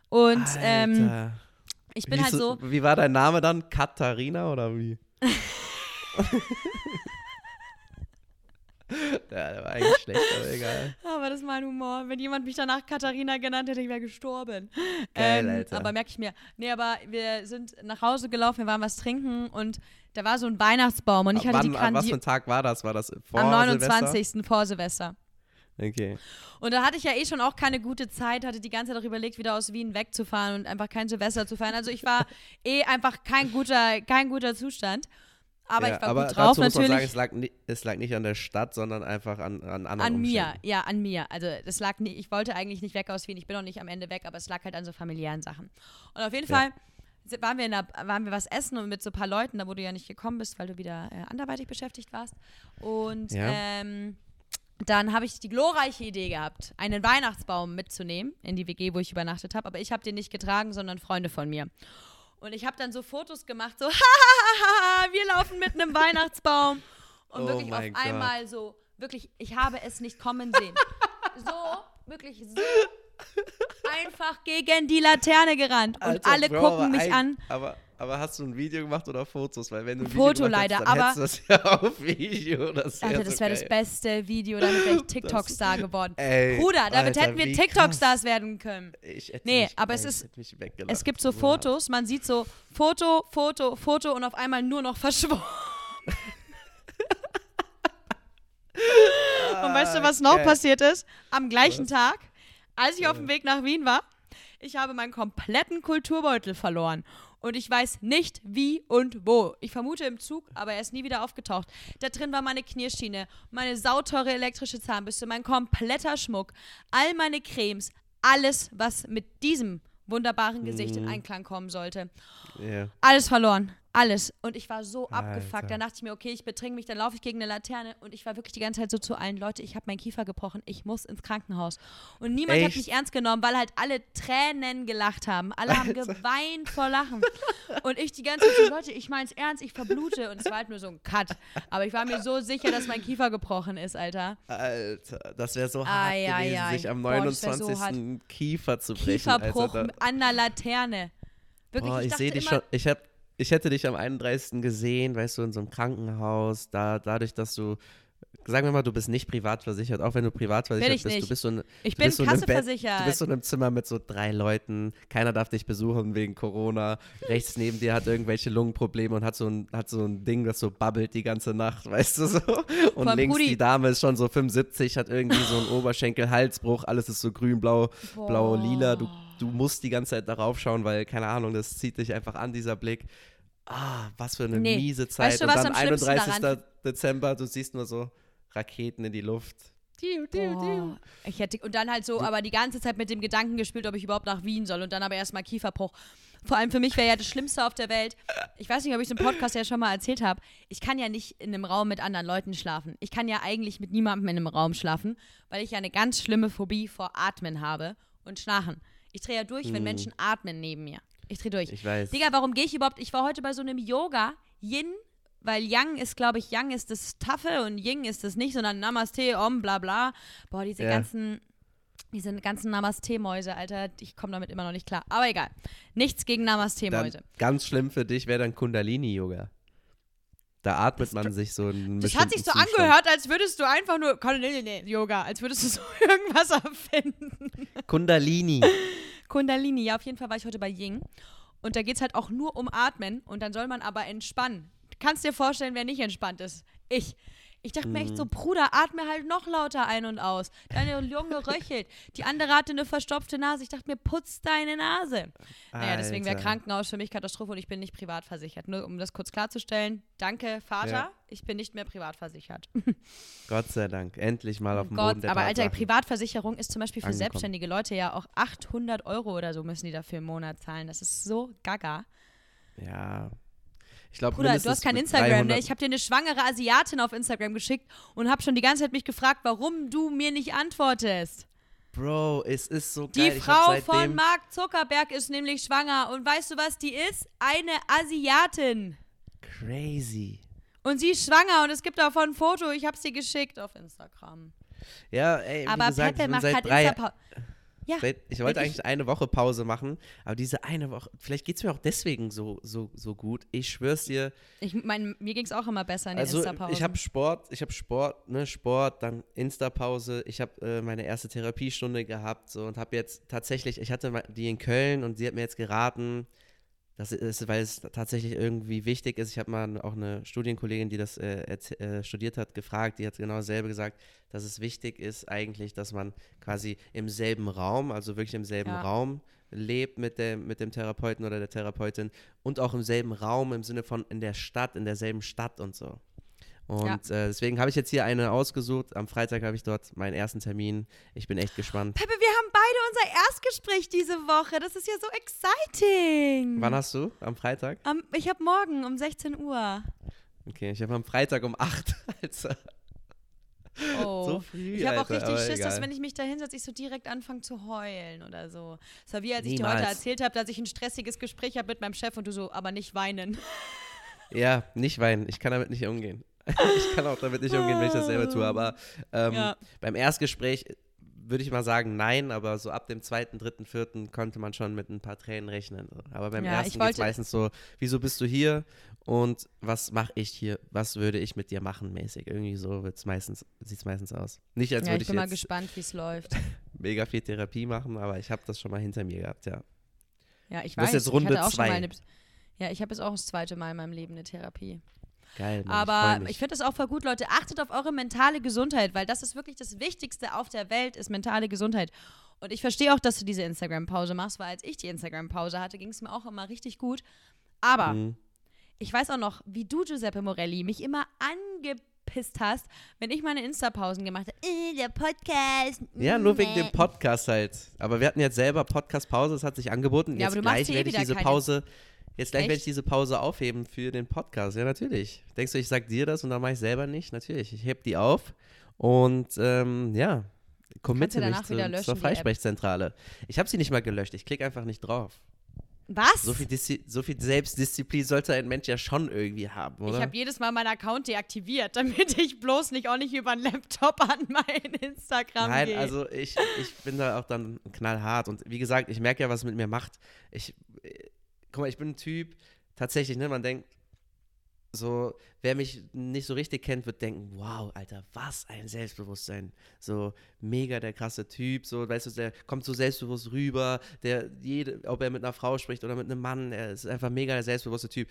[0.09, 1.31] Und ähm,
[1.93, 2.57] ich bin wie halt so.
[2.61, 3.69] Wie war dein Name dann?
[3.69, 4.97] Katharina oder wie?
[9.31, 10.95] ja, der war eigentlich schlecht, aber egal.
[11.15, 12.03] Aber das ist mein Humor.
[12.07, 14.69] Wenn jemand mich danach Katharina genannt hätte, ich wäre gestorben.
[15.13, 15.77] Geil, ähm, Alter.
[15.77, 16.33] Aber merke ich mir.
[16.57, 19.79] Nee, aber wir sind nach Hause gelaufen, wir waren was trinken und
[20.13, 22.47] da war so ein Weihnachtsbaum und ich hatte Wann, die an was für ein Tag
[22.47, 22.83] war das?
[22.83, 24.01] War das vor am Silvester?
[24.01, 24.45] 29.
[24.45, 25.15] vor Silvester.
[25.77, 26.17] Okay.
[26.59, 29.01] Und da hatte ich ja eh schon auch keine gute Zeit, hatte die ganze Zeit
[29.01, 31.75] auch überlegt, wieder aus Wien wegzufahren und einfach kein Silvester zu feiern.
[31.75, 32.25] Also ich war
[32.63, 35.07] eh einfach kein guter, kein guter Zustand.
[35.67, 37.09] Aber ja, ich war aber gut drauf dazu muss man sagen, natürlich.
[37.09, 37.31] es lag,
[37.67, 41.01] es lag nicht an der Stadt, sondern einfach an, an anderen An mir, ja, an
[41.01, 41.31] mir.
[41.31, 43.81] Also das lag nie, ich wollte eigentlich nicht weg aus Wien, ich bin auch nicht
[43.81, 45.69] am Ende weg, aber es lag halt an so familiären Sachen.
[46.13, 46.55] Und auf jeden Ja.
[46.57, 46.69] Fall
[47.41, 49.65] waren wir, in der, waren wir was essen und mit so ein paar Leuten, da
[49.65, 52.35] wo du ja nicht gekommen bist, weil du wieder äh, anderweitig beschäftigt warst.
[52.81, 53.49] Und Ja.
[53.51, 54.17] ähm,
[54.85, 59.11] dann habe ich die glorreiche Idee gehabt, einen Weihnachtsbaum mitzunehmen in die WG, wo ich
[59.11, 59.65] übernachtet habe.
[59.67, 61.67] Aber ich habe den nicht getragen, sondern Freunde von mir.
[62.45, 63.85] Und ich habe dann so Fotos gemacht, so,
[65.11, 66.79] wir laufen mit einem Weihnachtsbaum.
[67.29, 70.75] Und Oh wirklich auf einmal so, wirklich, ich habe es nicht kommen sehen.
[71.43, 71.51] So,
[72.05, 72.61] wirklich so
[74.01, 75.97] einfach gegen die Laterne gerannt.
[75.97, 77.37] Und Alter, alle Bro, gucken mich ein- an.
[77.49, 79.71] Aber, aber hast du ein Video gemacht oder Fotos?
[79.71, 82.73] Weil wenn du ein Foto Video leider, dann aber- das ja auf Video.
[82.73, 86.13] Das Alter, so das wäre das beste Video, damit wäre ich TikTok-Star geworden.
[86.17, 88.93] Ey, Bruder, damit Alter, hätten wir TikTok-Stars werden können.
[89.01, 90.27] Ich hätte Nee, mich, aber es ist-.
[90.87, 91.31] Es gibt so.
[91.31, 95.41] Fotos, man sieht so Foto, Foto, Foto und auf einmal nur noch verschwommen.
[99.63, 100.45] und weißt du, was noch geil.
[100.45, 101.05] passiert ist?
[101.31, 101.91] Am gleichen Was?
[101.91, 102.19] Tag,
[102.75, 104.01] als ich auf dem Weg nach Wien war,
[104.59, 107.03] ich habe meinen kompletten Kulturbeutel verloren.
[107.39, 109.55] Und ich weiß nicht wie und wo.
[109.59, 111.67] Ich vermute im Zug, aber er ist nie wieder aufgetaucht.
[111.99, 116.53] Da drin war meine Knirschschiene, meine sauteure elektrische Zahnbürste, mein kompletter Schmuck,
[116.89, 117.91] all meine Cremes,
[118.23, 121.09] alles, was mit diesem wunderbaren Gesicht in Mhm.
[121.09, 122.09] Einklang kommen sollte.
[122.59, 122.89] Ja.
[123.01, 123.71] Alles verloren.
[123.95, 124.33] Alles.
[124.41, 125.27] Und ich war so Alter.
[125.27, 125.71] abgefuckt.
[125.71, 127.95] Dann dachte ich mir, okay, ich betrinke mich, dann laufe ich gegen eine Laterne.
[128.01, 130.25] Und ich war wirklich die ganze Zeit so zu allen, Leute, ich habe meinen Kiefer
[130.25, 131.77] gebrochen, ich muss ins Krankenhaus.
[132.19, 132.77] Und niemand hat Echt?
[132.77, 135.53] mich ernst genommen, weil halt alle Tränen gelacht haben.
[135.53, 137.21] Alle haben geweint vor Lachen.
[137.83, 140.29] Und ich die ganze Zeit so, Leute, ich mein's ernst, ich verblute.
[140.29, 141.29] Und es war halt nur so ein Cut.
[141.69, 144.37] Aber ich war mir so sicher, dass mein Kiefer gebrochen ist, Alter.
[144.47, 146.77] Alter, das wäre so hart Ai, ai, gewesen, ai.
[146.77, 147.77] sich am Boah, das wär 29.
[147.77, 148.27] so hart.
[148.27, 149.31] Kiefer zu brechen.
[149.31, 151.11] Kieferbruch Alter, an der Laterne.
[151.71, 152.61] Wirklich, boah, ich, ich, sehe dich schon.
[152.71, 152.99] Ich, hab,
[153.37, 154.61] ich hätte dich am 31.
[154.61, 156.69] gesehen, weißt du, in so einem Krankenhaus.
[156.69, 157.75] Da, dadurch, dass du,
[158.47, 161.15] sagen wir mal, du bist nicht privat versichert, auch wenn du privat versichert ich bist.
[161.15, 161.25] nicht.
[161.25, 163.01] Du bist so ein, ich bin so kasseversichert.
[163.01, 164.93] Du bist so in einem Zimmer mit so drei Leuten.
[165.09, 166.97] Keiner darf dich besuchen wegen Corona.
[167.27, 170.59] Rechts neben dir hat irgendwelche Lungenprobleme und hat so ein, hat so ein Ding, das
[170.59, 172.39] so babbelt die ganze Nacht, weißt du so.
[172.95, 176.29] Und allem, links Brudi- die Dame ist schon so 75, hat irgendwie so einen Oberschenkel,
[176.29, 178.95] Halsbruch, alles ist so grün, blau, blau, lila.
[178.95, 179.07] Du,
[179.39, 182.53] du musst die ganze Zeit darauf schauen, weil, keine Ahnung, das zieht dich einfach an,
[182.53, 183.05] dieser Blick.
[183.65, 184.77] Ah, was für eine Nee.
[184.77, 185.31] miese Zeit.
[185.31, 186.41] Weißt du, und was dann am schlimmsten 31.
[186.41, 188.11] daran- Dezember, du siehst nur so
[188.51, 189.55] Raketen in die Luft.
[190.01, 190.57] Diu, diu, diu.
[190.59, 193.87] Boah, ich hätte und dann halt so, aber die ganze Zeit mit dem Gedanken gespielt,
[193.87, 195.93] ob ich überhaupt nach Wien soll und dann aber erstmal Kieferbruch.
[196.43, 198.15] Vor allem für mich wäre ja das Schlimmste auf der Welt.
[198.57, 200.41] Ich weiß nicht, ob ich es im Podcast ja schon mal erzählt habe.
[200.67, 202.95] Ich kann ja nicht in einem Raum mit anderen Leuten schlafen.
[202.99, 205.17] Ich kann ja eigentlich mit niemandem in einem Raum schlafen,
[205.49, 207.95] weil ich ja eine ganz schlimme Phobie vor Atmen habe
[208.25, 208.79] und Schnarchen.
[209.15, 210.99] Ich drehe ja durch, wenn Menschen atmen neben mir.
[211.29, 211.71] Ich drehe durch.
[211.71, 212.09] Ich weiß.
[212.09, 212.99] Digga, warum gehe ich überhaupt?
[212.99, 214.87] Ich war heute bei so einem Yoga, Yin,
[215.39, 218.79] weil Yang ist, glaube ich, Yang ist das Taffe und Ying ist das nicht, sondern
[218.79, 220.11] Namaste, Om, bla bla.
[220.49, 220.89] Boah, diese Ja.
[220.89, 221.39] ganzen,
[222.11, 225.03] diese ganzen Namaste-Mäuse, Alter, ich komme damit immer noch nicht klar.
[225.07, 225.49] Aber egal.
[225.93, 227.23] Nichts gegen Namaste-Mäuse.
[227.37, 229.49] ganz schlimm für dich wäre dann Kundalini-Yoga.
[230.61, 232.69] Da atmet man sich so einen Das hat sich so Zustand.
[232.75, 237.51] angehört, als würdest du einfach nur Kundalini-Yoga, als würdest du so irgendwas erfinden.
[237.87, 238.61] Kundalini.
[239.35, 241.01] Kundalini, ja, auf jeden Fall war ich heute bei Ying.
[241.61, 244.71] Und da geht es halt auch nur um Atmen und dann soll man aber entspannen.
[244.97, 246.63] Kannst dir vorstellen, wer nicht entspannt ist.
[246.87, 247.17] Ich.
[247.65, 248.05] Ich dachte mir Mhm.
[248.05, 250.51] echt so, Bruder, atme halt noch lauter ein und aus.
[250.69, 251.87] Deine Lunge röchelt.
[252.15, 253.63] Die andere hatte eine verstopfte Nase.
[253.63, 255.31] Ich dachte mir, putz deine Nase.
[255.73, 256.47] Naja, deswegen wäre Alter.
[256.49, 258.67] Krankenhaus für mich Katastrophe und ich bin nicht privat versichert.
[258.67, 260.03] Nur um das kurz klarzustellen.
[260.19, 260.91] Danke, Vater.
[260.91, 261.11] Ja.
[261.27, 262.69] Ich bin nicht mehr privat versichert.
[263.47, 264.17] Gott sei Dank.
[264.17, 265.77] Endlich mal auf dem Oh Gott, Boden der aber Alter, Tatsachen.
[265.79, 267.17] Privatversicherung ist zum Beispiel für Angekommen.
[267.17, 270.85] selbstständige Leute ja auch 800 Euro oder so müssen die dafür im Monat zahlen.
[270.87, 272.05] Das ist so gaga.
[272.77, 273.31] Ja.
[274.15, 275.59] Ich glaube, Bruder, du hast kein Instagram, ne?
[275.59, 278.93] Ich habe dir eine schwangere Asiatin auf Instagram geschickt und habe schon die ganze Zeit
[278.93, 281.45] mich gefragt, warum du mir nicht antwortest.
[281.91, 283.41] Bro, es ist so Die geil.
[283.45, 287.27] hab Frau von Mark Zuckerberg ist nämlich schwanger und weißt du, was die ist?
[287.39, 288.95] Eine Asiatin.
[289.41, 290.39] Crazy.
[290.83, 293.75] Und sie ist schwanger und es gibt davon ein Foto, ich habe dir geschickt auf
[293.75, 294.53] Instagram.
[295.11, 297.13] Ja, ey, wie Aber gesagt, Pepe macht halt Insta
[297.87, 301.57] Ja, ich wollte ich- eigentlich eine Woche Pause machen, aber diese eine Woche, vielleicht geht
[301.57, 303.45] es mir auch deswegen so, so, so gut.
[303.51, 304.31] Ich schwör's dir.
[304.59, 306.73] ich mein, mir ging es auch immer besser in Also Insta-Pausen.
[306.73, 310.23] ich habe Sport, ich habe Sport, ne, Sport, dann Insta-Pause.
[310.25, 314.49] Ich habe äh, meine erste Therapiestunde gehabt so, und habe jetzt tatsächlich, ich hatte die
[314.49, 316.27] in Köln und sie hat mir jetzt geraten,
[316.97, 319.31] das ist, weil es tatsächlich irgendwie wichtig ist.
[319.31, 321.41] Ich habe mal auch eine Studienkollegin, die das äh,
[321.79, 322.99] äh, studiert hat, gefragt.
[322.99, 327.49] Die hat genau dasselbe gesagt, dass es wichtig ist eigentlich, dass man quasi im selben
[327.49, 328.81] Raum, also wirklich im selben Ja.
[328.81, 332.11] Raum lebt mit dem, mit dem Therapeuten oder der Therapeutin
[332.43, 335.75] und auch im selben Raum im Sinne von in der Stadt, in derselben Stadt und
[335.75, 335.99] so.
[336.67, 338.95] Und äh, deswegen habe ich jetzt hier eine ausgesucht.
[338.95, 340.87] Am Freitag habe ich dort meinen ersten Termin.
[341.13, 341.95] Ich bin echt gespannt.
[341.95, 344.59] Peppe, wir haben beide unser Erstgespräch diese Woche.
[344.59, 346.59] Das ist ja so exciting.
[346.59, 347.11] Wann hast du?
[347.19, 347.77] Am Freitag?
[347.87, 349.83] Um, ich habe morgen um 16 Uhr.
[350.47, 351.95] Okay, ich habe am Freitag um 8.
[352.21, 352.57] Alter.
[354.01, 354.25] Oh.
[354.25, 355.81] So früh, ich habe auch richtig aber Schiss, dass egal.
[355.81, 358.79] wenn ich mich da hinsetze, ich so direkt anfange zu heulen oder so.
[359.05, 359.81] Es war wie, als ich dir Niemals.
[359.81, 362.51] heute erzählt habe, dass ich ein stressiges Gespräch habe mit meinem Chef und du so,
[362.51, 363.37] aber nicht weinen.
[364.31, 365.27] Ja, nicht weinen.
[365.27, 366.23] Ich kann damit nicht umgehen.
[366.77, 368.45] ich kann auch damit nicht umgehen, wenn ich das selber tue.
[368.45, 368.75] Aber
[369.11, 369.57] ähm, Ja.
[369.81, 370.65] beim Erstgespräch
[371.27, 374.75] würde ich mal sagen, nein, aber so ab dem zweiten, dritten, vierten konnte man schon
[374.75, 375.89] mit ein paar Tränen rechnen.
[376.11, 378.63] Aber beim Ja, ersten ich geht es meistens so, wieso bist du hier
[379.05, 382.27] und was mache ich hier, was würde ich mit dir machen mäßig.
[382.27, 384.39] Irgendwie so wird's meistens, sieht es meistens aus.
[384.53, 386.31] Nicht, als ja, würde ich ich, bin mal gespannt, wie es läuft.
[386.77, 389.63] mega viel Therapie machen, aber ich habe das schon mal hinter mir gehabt, ja.
[390.49, 390.89] Ja, ich weiß.
[390.89, 391.69] ist jetzt ich Runde hatte auch schon zwei.
[391.69, 391.89] mal eine,
[392.59, 394.79] ja, ich habe jetzt auch das zweite Mal in meinem Leben eine Therapie.
[395.37, 396.29] Geil, Mann, ich Aber mich.
[396.31, 397.25] ich finde es auch voll gut, Leute.
[397.29, 401.09] Achtet auf eure mentale Gesundheit, weil das ist wirklich das Wichtigste auf der Welt, ist
[401.09, 401.91] mentale Gesundheit.
[402.39, 405.77] Und ich verstehe auch, dass du diese Instagram-Pause machst, weil als ich die Instagram-Pause hatte,
[405.77, 407.01] ging es mir auch immer richtig gut.
[407.61, 408.15] Aber Mhm.
[408.77, 412.65] ich weiß auch noch, wie du, Giuseppe Morelli, mich immer angepisst hast,
[412.99, 414.37] wenn ich meine Insta-Pausen gemacht habe.
[414.45, 415.81] Äh, der Podcast.
[415.97, 417.57] Ja, nur wegen dem Podcast halt.
[417.79, 420.13] Aber wir hatten jetzt selber Podcast-Pause, es hat sich angeboten.
[420.13, 421.63] Ja, Jetzt aber du machst gleich eh werde ich wieder diese keine- Pause,
[422.17, 424.57] jetzt gleich werde ich diese Pause aufheben für den Podcast.
[424.57, 425.23] Ja, natürlich.
[425.37, 427.13] Denkst du, ich sag dir das und dann mache ich selber nicht?
[427.13, 427.53] Natürlich.
[427.53, 428.33] Ich heb die auf
[428.77, 430.25] und ähm, ja,
[430.81, 431.95] committe danach mich zu, löschen, zur.
[431.95, 432.93] Freisprechzentrale.
[433.27, 435.21] Ich habe sie nicht mal gelöscht, ich klicke einfach nicht drauf.
[435.87, 436.23] Was?
[436.23, 436.47] So viel,
[436.87, 439.97] so viel Selbstdisziplin sollte ein Mensch ja schon irgendwie haben, oder?
[439.97, 443.43] Ich habe jedes Mal meinen Account deaktiviert, damit ich bloß nicht auch nicht über einen
[443.43, 445.77] Laptop an mein Instagram Nein, gehe.
[445.77, 448.27] also ich, ich bin da auch dann knallhart.
[448.27, 449.99] Und wie gesagt, ich merke ja, was es mit mir macht.
[450.31, 450.55] Ich,
[451.55, 452.35] guck mal, ich bin ein Typ,
[452.75, 453.65] tatsächlich, ne, man denkt,
[454.73, 459.53] so, wer mich nicht so richtig kennt, wird denken, wow, Alter, was ein Selbstbewusstsein.
[459.79, 464.81] So, mega der krasse Typ, so, weißt du, der kommt so selbstbewusst rüber, der jede,
[464.85, 467.43] ob er mit einer Frau spricht oder mit einem Mann, er ist einfach mega der
[467.43, 468.09] selbstbewusste Typ.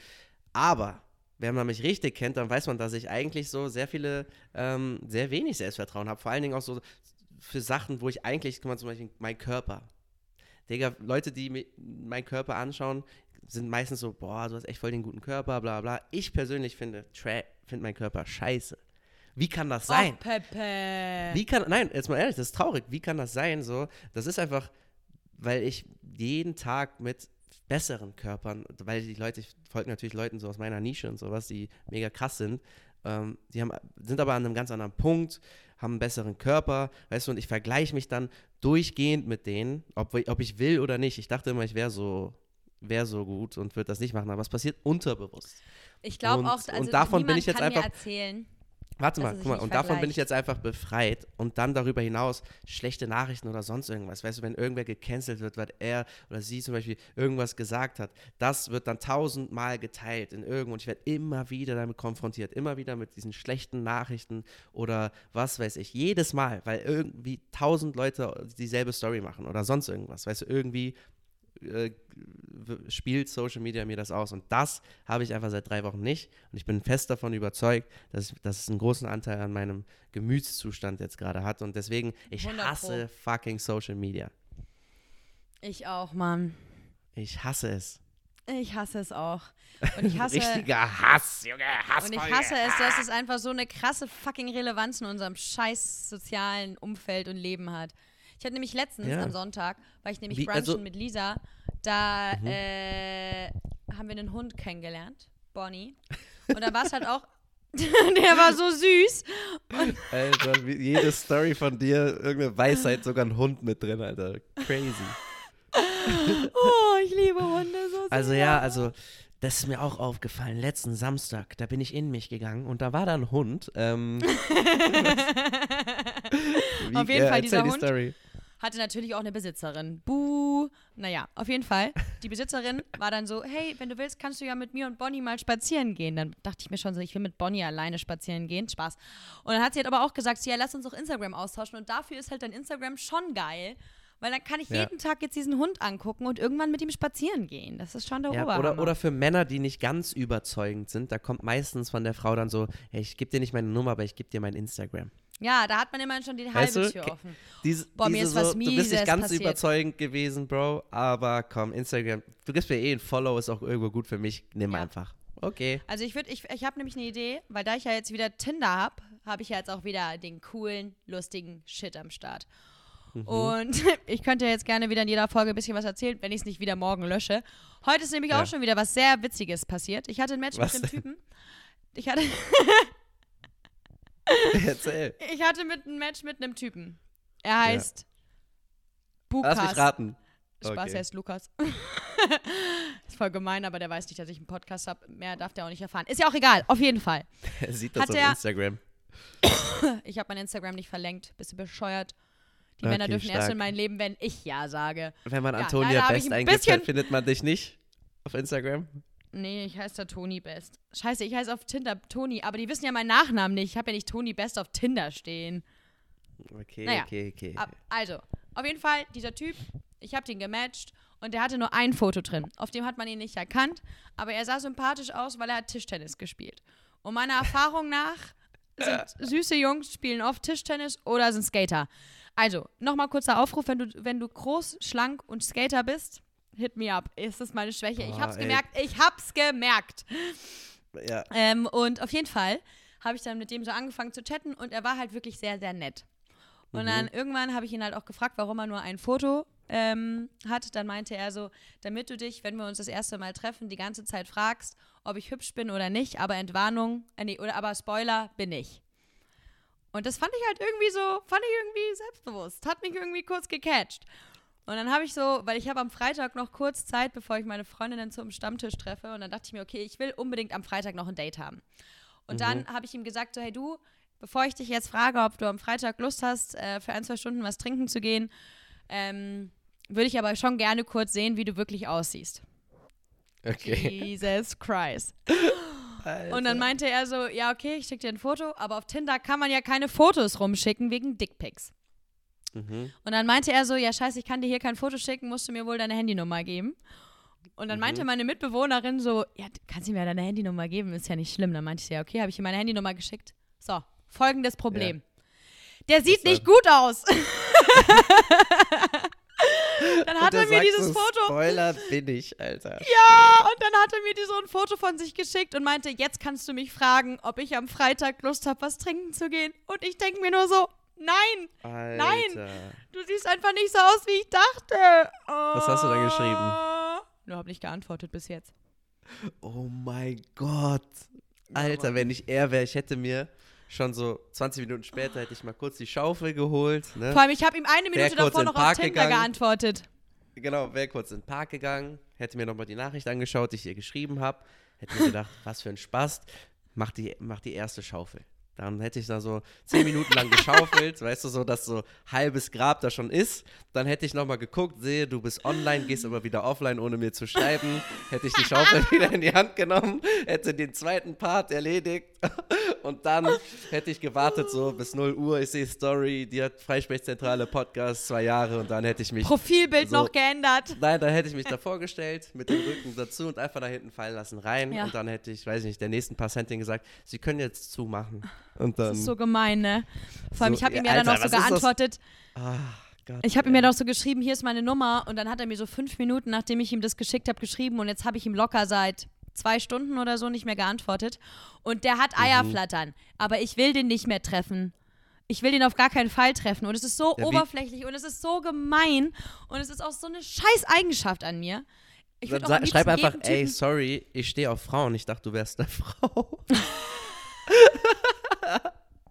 [0.54, 1.02] Aber
[1.36, 5.00] wenn man mich richtig kennt, dann weiß man, dass ich eigentlich so sehr viele, ähm,
[5.06, 6.20] sehr wenig Selbstvertrauen habe.
[6.20, 6.80] Vor allen Dingen auch so
[7.38, 9.82] für Sachen, wo ich eigentlich, guck mal zum Beispiel, mein Körper.
[10.70, 13.04] Digga, Leute, die meinen Körper anschauen,
[13.46, 16.00] sind meistens so, boah, du hast echt voll den guten Körper, bla bla.
[16.10, 18.78] Ich persönlich finde, finde meinen Körper scheiße.
[19.36, 20.14] Wie kann das sein?
[20.14, 21.34] Och, Pepe.
[21.34, 22.84] Wie kann, nein, jetzt mal ehrlich, das ist traurig.
[22.88, 23.62] Wie kann das sein?
[23.62, 24.70] So, das ist einfach,
[25.38, 25.84] weil ich
[26.16, 27.28] jeden Tag mit
[27.68, 31.48] besseren Körpern, weil die Leute, ich folge natürlich Leuten so aus meiner Nische und sowas,
[31.48, 32.62] die mega krass sind.
[33.04, 35.40] Ähm, die haben, sind aber an einem ganz anderen Punkt,
[35.78, 38.30] haben einen besseren Körper, weißt du, und ich vergleiche mich dann
[38.60, 41.18] durchgehend mit denen, ob, ob ich will oder nicht.
[41.18, 42.34] Ich dachte immer, ich wäre so,
[42.88, 45.56] wäre so gut und würde das nicht machen, aber es passiert unterbewusst.
[46.02, 48.46] Ich glaube auch, also und davon bin ich jetzt kann einfach- mir erzählen.
[48.98, 52.44] Warte mal, guck mal, und davon bin ich jetzt einfach befreit und dann darüber hinaus
[52.64, 54.22] schlechte Nachrichten oder sonst irgendwas.
[54.22, 58.12] Weißt du, wenn irgendwer gecancelt wird, weil er oder sie zum Beispiel irgendwas gesagt hat,
[58.38, 62.76] das wird dann tausendmal geteilt in irgendwo und ich werde immer wieder damit konfrontiert, immer
[62.76, 68.46] wieder mit diesen schlechten Nachrichten oder was weiß ich, jedes Mal, weil irgendwie tausend Leute
[68.58, 70.24] dieselbe Story machen oder sonst irgendwas.
[70.24, 70.94] Weißt du, irgendwie
[71.62, 71.90] äh,
[72.88, 74.32] spielt Social Media mir das aus.
[74.32, 76.30] Und das habe ich einfach seit drei Wochen nicht.
[76.52, 79.84] Und ich bin fest davon überzeugt, dass, ich- dass es einen großen Anteil an meinem
[80.12, 81.62] Gemütszustand jetzt gerade hat.
[81.62, 82.70] Und deswegen, ich 100 Pro.
[82.70, 84.30] hasse fucking Social Media.
[85.60, 86.54] Ich auch, Mann.
[87.14, 88.00] Ich hasse es.
[88.46, 89.42] Ich hasse es auch.
[89.96, 92.04] Und ich hasse, Richtiger Hass, Junge, Hass.
[92.06, 96.10] und ich hasse es, dass es einfach so eine krasse fucking Relevanz in unserem scheiß
[96.10, 97.92] sozialen Umfeld und Leben hat.
[98.44, 99.22] Ich hatte nämlich letztens Ja.
[99.22, 101.36] am Sonntag, war ich nämlich Wie- brunchen also- mit Lisa,
[101.82, 102.46] da Mhm.
[102.46, 103.46] äh,
[103.96, 105.96] haben wir einen Hund kennengelernt, Bonnie.
[106.54, 107.26] Und da war es halt auch,
[107.72, 109.24] der war so süß.
[110.12, 114.34] Alter, wie jede Story von dir, irgendeine Weisheit, sogar ein Hund mit drin, Alter.
[114.66, 114.92] Crazy.
[115.76, 118.12] Oh, ich liebe Hunde so sehr.
[118.12, 118.92] Also ja, also
[119.40, 120.58] das ist mir auch aufgefallen.
[120.58, 123.72] Letzten Samstag, da bin ich in mich gegangen und da war da ein Hund.
[123.74, 124.18] Ähm,
[126.94, 128.14] Auf jeden Fall, erzähl dieser die Hund Story.
[128.64, 130.00] Hatte natürlich auch eine Besitzerin.
[130.04, 130.68] Buh.
[130.96, 131.92] Naja, auf jeden Fall.
[132.22, 134.96] Die Besitzerin war dann so, hey, wenn du willst, kannst du ja mit mir und
[134.98, 136.16] Bonnie mal spazieren gehen.
[136.16, 138.68] Dann dachte ich mir schon so, ich will mit Bonnie alleine spazieren gehen.
[138.68, 138.96] Spaß.
[139.44, 141.78] Und dann hat sie halt aber auch gesagt, ja, lass uns doch Instagram austauschen.
[141.78, 143.76] Und dafür ist halt dein Instagram schon geil.
[144.20, 144.80] Weil dann kann ich Ja.
[144.80, 147.76] jeden Tag jetzt diesen Hund angucken und irgendwann mit ihm spazieren gehen.
[147.76, 148.70] Das ist schon der Ja, Oberhammer.
[148.72, 152.34] oder, oder für Männer, die nicht ganz überzeugend sind, da kommt meistens von der Frau
[152.34, 155.10] dann so, hey, ich gebe dir nicht meine Nummer, aber ich gebe dir mein Instagram.
[155.40, 157.36] Ja, da hat man immerhin schon die Weißt halbe du, Tür offen.
[157.64, 159.40] Diese, Boah, mir diese ist was so, du bist nicht ganz passiert.
[159.42, 163.90] überzeugend gewesen, Bro, aber komm, Instagram, du gibst mir eh ein Follow, ist auch irgendwo
[163.90, 164.82] gut für mich, nimm Ja.
[164.82, 165.14] einfach.
[165.40, 165.80] Okay.
[165.86, 168.34] Also ich würde, ich, ich habe nämlich eine Idee, weil da ich ja jetzt wieder
[168.36, 168.94] Tinder habe,
[169.26, 172.46] habe ich ja jetzt auch wieder den coolen, lustigen Shit am Start.
[173.12, 173.22] Mhm.
[173.28, 176.40] Und ich könnte jetzt gerne wieder in jeder Folge ein bisschen was erzählen, wenn ich
[176.42, 177.42] es nicht wieder morgen lösche.
[177.84, 178.42] Heute ist nämlich Ja.
[178.42, 180.08] auch schon wieder was sehr Witziges passiert.
[180.08, 180.90] Ich hatte ein Match Was mit einem?
[180.90, 181.16] Typen.
[181.94, 182.22] Ich hatte,
[184.66, 185.14] Erzähl.
[185.32, 186.98] ich hatte mit ein Match mit einem Typen.
[187.42, 188.06] Er heißt
[189.32, 189.76] Lass mich Bukas.
[189.76, 190.16] raten.
[190.64, 190.92] Spaß, Okay.
[190.94, 191.50] er ist Lukas.
[193.06, 195.06] ist voll gemein, aber der weiß nicht, dass ich einen Podcast habe.
[195.08, 196.06] Mehr darf der auch nicht erfahren.
[196.06, 197.24] Ist ja auch egal, auf jeden Fall.
[197.60, 198.78] Er sieht das Hat auf er- Instagram.
[200.04, 201.34] Ich habe mein Instagram nicht verlänggt.
[201.36, 202.14] Bist du bescheuert?
[202.80, 203.52] Die Okay, Männer dürfen erst stark.
[203.52, 205.12] in mein Leben, wenn ich Ja sage.
[205.24, 207.78] Wenn man Ja, Antonia Best ein eingibt, bisschen- findet man dich nicht
[208.24, 208.88] auf Instagram.
[209.34, 210.78] Nee, ich heiße da Toni Best.
[210.92, 213.72] Scheiße, ich heiße auf Tinder Toni, aber die wissen ja meinen Nachnamen nicht.
[213.72, 215.64] Ich habe ja nicht Toni Best auf Tinder stehen.
[216.52, 217.54] Okay, Naja, okay, okay.
[217.56, 218.18] Ab, also,
[218.54, 219.56] auf jeden Fall, dieser Typ,
[220.00, 222.50] ich habe den gematcht und der hatte nur ein Foto drin.
[222.56, 223.82] Auf dem hat man ihn nicht erkannt,
[224.16, 226.62] aber er sah sympathisch aus, weil er hat Tischtennis gespielt.
[227.02, 228.34] Und meiner Erfahrung nach
[228.76, 231.88] sind süße Jungs spielen oft Tischtennis oder sind Skater.
[232.36, 236.22] Also, nochmal kurzer Aufruf, wenn du, wenn du groß, schlank und Skater bist,
[236.56, 237.10] hit me up.
[237.16, 238.02] Ist das meine Schwäche?
[238.02, 238.42] ich Boah, hab's ey.
[238.42, 240.04] gemerkt, ich hab's gemerkt.
[241.08, 241.24] Ja.
[241.32, 242.60] Ähm, und auf jeden Fall
[243.00, 245.58] habe ich dann mit dem so angefangen zu chatten und er war halt wirklich sehr,
[245.58, 246.04] sehr nett.
[246.72, 246.86] Und Mhm.
[246.86, 250.74] dann irgendwann habe ich ihn halt auch gefragt, warum er nur ein Foto ähm, hat.
[250.74, 251.50] Dann meinte er so,
[251.82, 255.16] damit du dich, wenn wir uns das erste Mal treffen, die ganze Zeit fragst, ob
[255.16, 258.80] ich hübsch bin oder nicht, aber Entwarnung, äh, nee, oder aber Spoiler, bin ich.
[259.92, 263.46] Und das fand ich halt irgendwie so, fand ich irgendwie selbstbewusst, hat mich irgendwie kurz
[263.48, 264.04] gecatcht.
[264.66, 267.44] Und dann habe ich so, weil ich habe am Freitag noch kurz Zeit, bevor ich
[267.44, 269.12] meine Freundinnen zum Stammtisch treffe.
[269.12, 271.62] Und dann dachte ich mir, okay, ich will unbedingt am Freitag noch ein Date haben.
[272.26, 273.76] Und dann habe ich ihm gesagt, so, hey du,
[274.18, 277.18] bevor ich dich jetzt frage, ob du am Freitag Lust hast, äh, für ein, zwei
[277.18, 278.30] Stunden was trinken zu gehen,
[278.88, 279.50] ähm,
[279.90, 282.42] würde ich aber schon gerne kurz sehen, wie du wirklich aussiehst.
[283.44, 283.74] Okay.
[283.74, 285.14] Jesus Christ.
[286.04, 286.36] Alter.
[286.36, 289.18] Und dann meinte er so, ja, okay, ich schicke dir ein Foto, aber auf Tinder
[289.18, 291.72] kann man ja keine Fotos rumschicken wegen Dickpics.
[292.54, 292.92] Mhm.
[293.04, 295.48] Und dann meinte er so, ja, scheiße, ich kann dir hier kein Foto schicken, musst
[295.48, 296.74] du mir wohl deine Handynummer geben.
[297.56, 301.16] Und dann meinte meine Mitbewohnerin so, ja, kannst du mir deine Handynummer geben, ist ja
[301.16, 301.52] nicht schlimm.
[301.52, 303.34] Dann meinte ich, ja, okay, habe ich ihm meine Handynummer geschickt.
[303.60, 305.02] So, folgendes Problem.
[305.88, 307.02] Der sieht nicht gut aus.
[310.06, 312.80] dann hat er mir dieses so, Foto Spoiler bin ich, Alter.
[312.80, 316.20] ja, und dann hat er mir so ein Foto von sich geschickt und meinte, jetzt
[316.20, 319.52] kannst du mich fragen, ob ich am Freitag Lust habe, was trinken zu gehen.
[319.66, 320.68] Und ich denke mir nur so,
[320.98, 322.48] nein, Alter.
[322.92, 325.10] du siehst einfach nicht so aus, wie ich dachte.
[325.26, 326.52] Was hast du dann geschrieben?
[327.26, 328.52] Nur habe nicht geantwortet bis jetzt.
[329.40, 330.82] Oh mein Gott.
[331.52, 333.28] Alter, wenn ich er wäre, ich hätte mir
[333.68, 336.84] schon so 20 Minuten später hätte ich mal kurz die Schaufel geholt.
[336.96, 337.12] Ne?
[337.12, 339.10] Vor allem, ich habe ihm eine Minute davor noch auf Tinder gegangen.
[339.10, 339.82] geantwortet.
[340.34, 343.66] Genau, wäre kurz in den Park gegangen, hätte mir nochmal die Nachricht angeschaut, die ich
[343.66, 344.38] ihr geschrieben habe,
[344.78, 346.22] hätte mir gedacht, was für ein Spaß,
[346.74, 348.20] mach die, mach die erste Schaufel.
[348.56, 352.50] Dann hätte ich da so zehn Minuten lang geschaufelt, weißt du, so, dass so halbes
[352.50, 353.44] Grab da schon ist.
[353.72, 357.12] Dann hätte ich nochmal geguckt, sehe, du bist online, gehst aber wieder offline, ohne mir
[357.12, 357.82] zu schreiben.
[358.10, 362.06] Hätte ich die Schaufel wieder in die Hand genommen, hätte den zweiten Part erledigt
[362.82, 363.28] und dann
[363.70, 368.22] hätte ich gewartet, so bis 0 Uhr, ich sehe Story, die hat Freisprechzentrale Podcast, zwei
[368.22, 369.96] Jahre und dann hätte ich mich Profilbild So.
[369.96, 370.76] noch geändert.
[370.80, 373.90] Nein, da hätte ich mich da vorgestellt, mit dem Rücken dazu und einfach da hinten
[373.90, 374.72] fallen lassen, rein.
[374.72, 374.84] Ja.
[374.84, 378.22] Und dann hätte ich, weiß ich nicht, der nächsten Passantin gesagt, sie können jetzt zumachen.
[378.58, 378.90] Und dann.
[378.90, 379.84] Das ist so gemein, ne?
[380.32, 381.98] Vor allem, So, ich habe ihm ja, dann noch so geantwortet,
[382.34, 382.56] ah,
[383.06, 385.04] Gott, Ich habe ihm ja doch so geschrieben, hier ist meine Nummer.
[385.08, 387.78] Und dann hat er mir so fünf Minuten, nachdem ich ihm das geschickt habe, geschrieben.
[387.80, 391.18] Und jetzt habe ich ihm locker seit zwei Stunden oder so nicht mehr geantwortet.
[391.62, 392.22] Und der hat Mhm.
[392.24, 392.94] Eierflattern.
[393.18, 394.72] Aber ich will den nicht mehr treffen.
[395.26, 396.66] Ich will den auf gar keinen Fall treffen.
[396.66, 399.12] Und es ist so Ja, oberflächlich und es ist so gemein.
[399.48, 401.64] Und es ist auch so eine scheiß Eigenschaft an mir.
[402.20, 404.94] Ich Dann auch sag, schreib einfach, ey, sorry, ich stehe auf Frauen.
[404.94, 406.38] Ich dachte, du wärst eine Frau.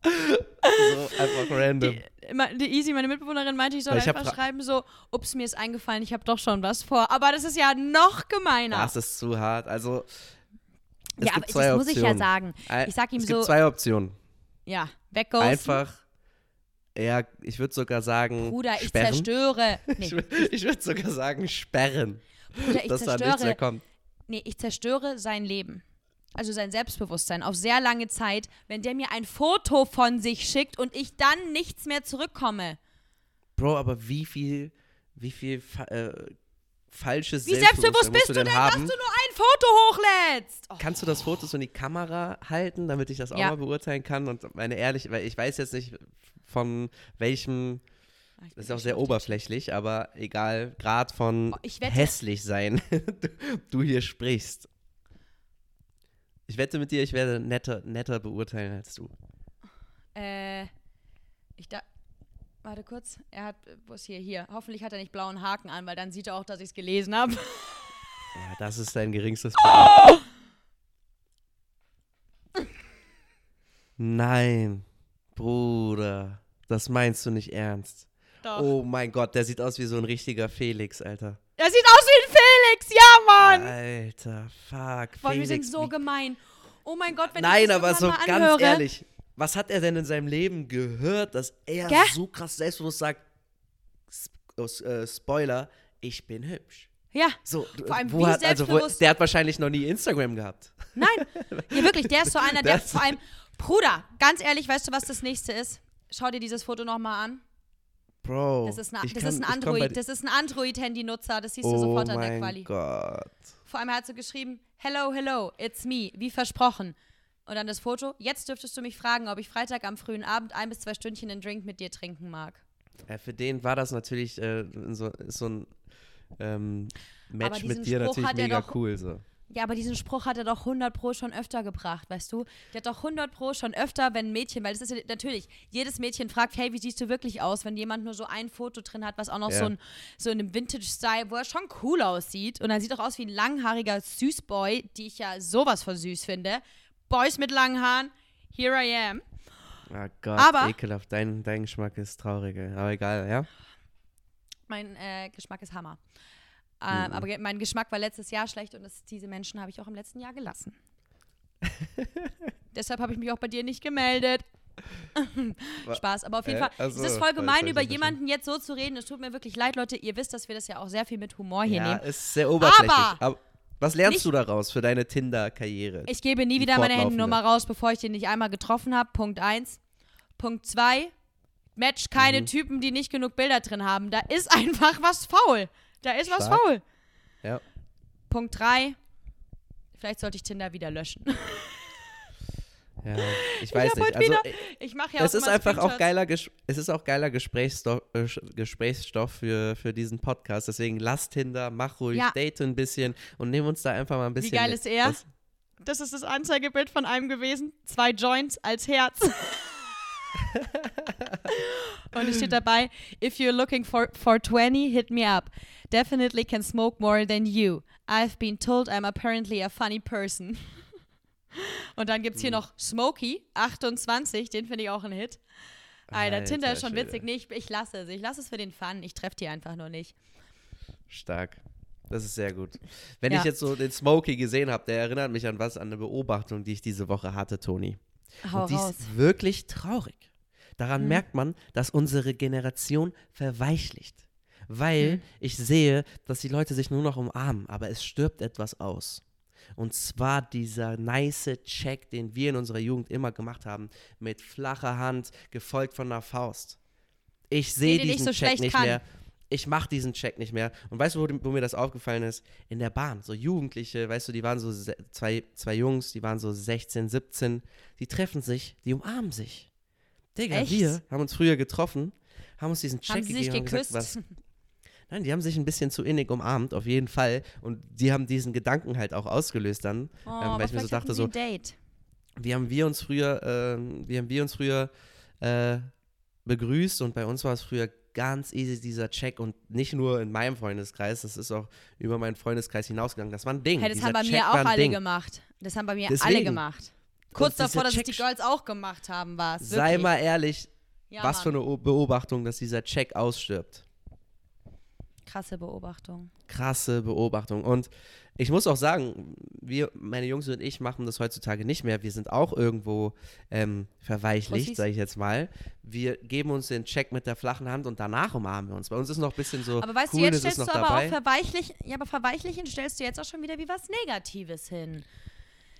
[0.03, 1.97] so einfach random.
[2.29, 5.57] Immer- Die Easy, meine Mitbewohnerin, meinte, ich soll ich einfach schreiben so, ups, mir ist
[5.57, 7.11] eingefallen, ich habe doch schon was vor.
[7.11, 8.77] Aber das ist ja noch gemeiner.
[8.77, 9.67] Das ist zu hart.
[9.67, 10.05] Also,
[11.17, 11.77] es ja, aber gibt zwei das Optionen.
[11.77, 12.53] muss ich ja sagen.
[12.87, 14.11] Ich sag ihm es so, gibt zwei Optionen.
[14.65, 15.49] ja, wegghosten.
[15.49, 15.93] Einfach,
[16.97, 19.07] ja, ich würde sogar sagen, Bruder, ich sperren.
[19.13, 19.79] zerstöre.
[19.97, 20.13] Nee, Ich,
[20.53, 22.21] ich würde sogar sagen, sperren.
[22.55, 23.55] Bruder, ich dass da nichts mehr zerstöre.
[23.55, 23.81] kommt.
[24.27, 25.83] Nee, ich zerstöre sein Leben.
[26.33, 30.79] Also sein Selbstbewusstsein auf sehr lange Zeit, wenn der mir ein Foto von sich schickt
[30.79, 32.77] und ich dann nichts mehr zurückkomme.
[33.55, 34.71] Bro, aber wie viel,
[35.15, 36.11] wie viel fa äh,
[36.89, 40.65] falsches Wie selbstbewusst Selbstbewusstsein bist du denn, denn dass du nur ein Foto hochlädst?
[40.69, 43.49] Oh, Kannst du das Foto so in die Kamera halten, damit ich das auch Ja.
[43.49, 44.27] mal beurteilen kann?
[44.27, 45.95] Und meine ehrlich, weil ich weiß jetzt nicht
[46.45, 47.81] von welchem,
[48.47, 53.29] ich das ist auch sehr oberflächlich, aber egal, Grad von Oh, hässlich sein, du,
[53.69, 54.69] du hier sprichst.
[56.53, 59.09] Ich wette mit dir, ich werde netter, netter beurteilen als du.
[60.13, 60.65] Äh,
[61.55, 61.81] ich da.
[62.61, 63.17] Warte kurz.
[63.31, 63.55] Er hat,
[63.87, 64.19] wo ist hier?
[64.19, 64.47] Hier.
[64.51, 66.73] Hoffentlich hat er nicht blauen Haken an, weil dann sieht er auch, dass ich es
[66.75, 67.35] gelesen habe.
[68.35, 70.21] Ja, das ist dein geringstes Problem.
[73.97, 74.85] Nein,
[75.35, 78.07] Bruder, das meinst du nicht ernst.
[78.41, 78.59] Doch.
[78.59, 81.37] Oh mein Gott, der sieht aus wie so ein richtiger Felix, Alter.
[81.57, 82.42] Er sieht aus wie ein Felix,
[82.89, 83.61] ja, Mann!
[83.63, 85.21] Alter, fuck.
[85.21, 86.35] Boah, wir sind so gemein.
[86.83, 88.61] Oh mein Gott, wenn Nein, ich das aber so irgendwann mal ganz anhöre.
[88.61, 89.05] ehrlich,
[89.35, 91.97] was hat er denn in seinem Leben gehört, dass er Gell?
[92.13, 93.21] so krass selbstbewusst sagt,
[94.57, 95.69] oh, äh, Spoiler,
[96.01, 96.89] ich bin hübsch.
[97.11, 100.35] Ja, So, Vor allem wo wie hat, also wo, der hat wahrscheinlich noch nie Instagram
[100.35, 100.73] gehabt.
[100.95, 101.09] nein.
[101.69, 103.17] Ja, wirklich, der ist so einer, der vor allem.
[103.59, 105.79] Bruder, ganz ehrlich, weißt du, was das nächste ist?
[106.09, 107.41] Schau dir dieses Foto nochmal an.
[108.23, 109.97] Bro, Das ist, eine, das kann- ist ein Android.
[109.97, 111.41] Das ist ein Android-Handy-Nutzer.
[111.41, 112.63] Das siehst du oh sofort an der mein Quali.
[112.63, 113.29] Gott.
[113.65, 116.95] Vor allem hat so geschrieben, hello, hello, it's me, wie versprochen.
[117.45, 120.55] Und dann das Foto, jetzt dürftest du mich fragen, ob ich Freitag am frühen Abend
[120.55, 122.53] ein bis zwei Stündchen einen Drink mit dir trinken mag.
[123.09, 125.67] Ja, für den war das natürlich äh, so, so ein
[126.39, 126.87] ähm,
[127.29, 128.97] Match mit dir Spruch natürlich mega doch- cool.
[128.97, 129.19] So.
[129.55, 132.43] Ja, aber diesen Spruch hat er doch 100 Pro schon öfter gebracht, weißt du?
[132.73, 135.47] Der hat doch 100 Pro schon öfter, wenn ein Mädchen, weil das ist ja natürlich,
[135.69, 138.81] jedes Mädchen fragt, hey, wie siehst du wirklich aus, wenn jemand nur so ein Foto
[138.81, 139.59] drin hat, was auch noch Ja.
[139.59, 139.77] so, ein,
[140.17, 142.61] so in einem Vintage-Style, wo er schon cool aussieht.
[142.61, 146.25] Und dann sieht auch aus wie ein langhaariger Süßboy, die ich ja sowas von süß
[146.25, 146.59] finde.
[147.09, 148.09] Boys mit langen Haaren,
[148.55, 149.21] here I am.
[149.93, 151.11] Ah Gott, Aber- ekelhaft.
[151.11, 153.45] Dein, dein Geschmack ist traurig, aber egal, ja?
[154.67, 155.99] Mein äh, Geschmack ist Hammer.
[156.85, 157.13] Ähm, Mhm.
[157.13, 159.95] Aber mein Geschmack war letztes Jahr schlecht und das, diese Menschen habe ich auch im
[159.95, 160.73] letzten Jahr gelassen.
[162.75, 164.41] Deshalb habe ich mich auch bei dir nicht gemeldet.
[165.95, 166.71] Spaß, aber auf jeden Äh, Fall.
[166.79, 168.97] also, es ist voll gemein, über jemanden jetzt so zu reden.
[168.97, 169.95] Es tut mir wirklich leid, Leute.
[169.95, 172.07] Ihr wisst, dass wir das ja auch sehr viel mit Humor hier Ja, nehmen.
[172.09, 172.91] ist sehr oberflächlich.
[172.91, 173.37] Aber- Aber,
[173.79, 176.03] was lernst Nicht- du daraus für deine Tinder-Karriere?
[176.07, 176.95] Ich gebe nie wieder meine.
[176.95, 179.09] Handynummer raus, bevor ich den nicht einmal getroffen habe.
[179.13, 179.79] Punkt 1.
[180.37, 181.11] Punkt 2.
[181.75, 182.45] Match keine Mhm.
[182.47, 184.09] Typen, die nicht genug Bilder drin haben.
[184.09, 185.69] Da ist einfach was faul.
[186.03, 186.61] Da ist was Stark.
[186.61, 186.81] faul.
[187.41, 187.59] Ja.
[188.29, 188.93] Punkt 3.
[189.97, 191.23] Vielleicht sollte ich Tinder wieder löschen.
[193.05, 193.17] Ja,
[193.61, 194.15] ich weiß hab nicht.
[194.15, 197.03] Also, wieder- äh, Ich mache ja es auch ist einfach auch geiler, es ist auch
[197.03, 198.25] geiler Gesprächsstoff, äh,
[198.55, 200.69] Gesprächsstoff für, für diesen Podcast.
[200.69, 202.31] Deswegen lass Tinder, mach ruhig, Ja.
[202.33, 204.53] date ein bisschen und nimm uns da einfach mal ein bisschen.
[204.53, 204.75] Wie geil mit.
[204.79, 205.07] ist er?
[205.09, 205.25] Was-
[205.83, 207.73] Das ist das Anzeigebild von einem gewesen.
[207.83, 209.19] Zwei Joints als Herz.
[212.15, 212.89] Und es steht dabei,
[213.23, 215.49] if you're looking for, for 20, hit me up.
[215.91, 217.81] Definitely can smoke more than you.
[218.07, 220.57] I've been told I'm apparently a funny person.
[221.95, 222.59] Und dann gibt es hier Hm.
[222.59, 225.39] noch Smokey, 28, den finde ich auch ein Hit.
[226.07, 227.07] Alter, Tinder ist schon Schwede.
[227.07, 227.23] witzig.
[227.23, 228.09] Nee, ich, ich lasse es.
[228.09, 229.01] Ich lasse es für den Fun.
[229.01, 230.15] Ich treffe die einfach nur nicht.
[231.07, 231.57] Stark.
[232.09, 232.71] Das ist sehr gut.
[233.21, 233.39] Wenn Ja.
[233.39, 236.63] ich jetzt so den Smokey gesehen habe, der erinnert mich an was, an eine Beobachtung,
[236.63, 237.97] die ich diese Woche hatte, Toni.
[238.51, 238.91] Hau Und die raus.
[238.91, 240.31] ist wirklich traurig.
[240.77, 241.07] Daran Mhm.
[241.07, 244.27] merkt man, dass unsere Generation verweichlicht.
[244.67, 245.21] Weil Mhm.
[245.39, 249.21] ich sehe, dass die Leute sich nur noch umarmen, aber es stirbt etwas aus.
[249.75, 254.97] Und zwar dieser nice Check, den wir in unserer Jugend immer gemacht haben, mit flacher
[254.97, 256.77] Hand, gefolgt von einer Faust.
[257.49, 258.83] Ich sehe diesen so Check schlecht nicht kann.
[258.83, 259.01] mehr.
[259.53, 260.71] Ich mache diesen Check nicht mehr.
[260.89, 262.43] Und weißt du, wo, wo mir das aufgefallen ist?
[262.69, 263.21] In der Bahn.
[263.21, 264.73] So Jugendliche, weißt du, die waren so
[265.11, 267.61] zwei, zwei Jungs, die waren so 16, 17.
[267.99, 269.71] Die treffen sich, die umarmen sich.
[270.37, 270.71] Digga, Echt?
[270.71, 272.11] wir haben uns früher getroffen,
[272.57, 273.65] haben uns diesen Check Haben sie sich gegeben.
[273.65, 273.93] und geküsst?
[273.93, 274.23] Gesagt, was,
[275.11, 277.43] Nein, die haben sich ein bisschen zu innig umarmt, auf jeden Fall.
[277.61, 280.09] Und die haben diesen Gedanken halt auch ausgelöst dann.
[280.25, 284.17] Oh, weil aber ich mir so dachte, so, wie haben wir uns früher, ähm, wie
[284.17, 284.89] haben wir uns früher
[285.39, 285.77] äh,
[286.45, 290.31] begrüßt und bei uns war es früher ganz easy, dieser Check und nicht nur in
[290.31, 293.31] meinem Freundeskreis, das ist auch über meinen Freundeskreis hinausgegangen.
[293.31, 293.79] Das war ein Ding.
[293.79, 294.91] Hey, das Dieser haben bei Check mir auch alle Ding.
[294.91, 295.41] gemacht.
[295.59, 296.45] Das haben bei mir alle Deswegen.
[296.45, 296.93] gemacht.
[297.33, 299.69] Kurz davor, dass es die Girls auch gemacht haben, war es.
[299.69, 300.69] Sei mal ehrlich,
[301.09, 301.61] ja, was für Mann.
[301.61, 303.83] eine O- Beobachtung, dass dieser Check ausstirbt.
[305.25, 306.29] krasse Beobachtung.
[306.47, 307.63] krasse Beobachtung.
[307.63, 307.89] Und
[308.35, 312.01] ich muss auch sagen, wir, meine Jungs und ich machen das heutzutage nicht mehr.
[312.01, 313.13] Wir sind auch irgendwo
[313.51, 315.49] ähm, verweichlicht, sage ich jetzt mal.
[315.83, 318.89] Wir geben uns den Check mit der flachen Hand und danach umarmen wir uns.
[318.89, 320.87] Bei uns ist noch ein bisschen so Aber weißt du, Coolness jetzt stellst du aber
[320.87, 321.05] dabei.
[321.05, 325.03] auch verweichlich, ja, aber verweichlichen stellst du jetzt auch schon wieder wie was Negatives hin.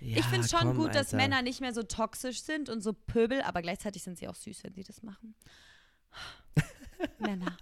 [0.00, 1.16] ja, ich finde schon komm, gut, dass Alter.
[1.16, 4.62] Männer nicht mehr so toxisch sind und so pöbel, aber gleichzeitig sind sie auch süß,
[4.62, 5.34] wenn sie das machen.
[7.18, 7.56] Männer.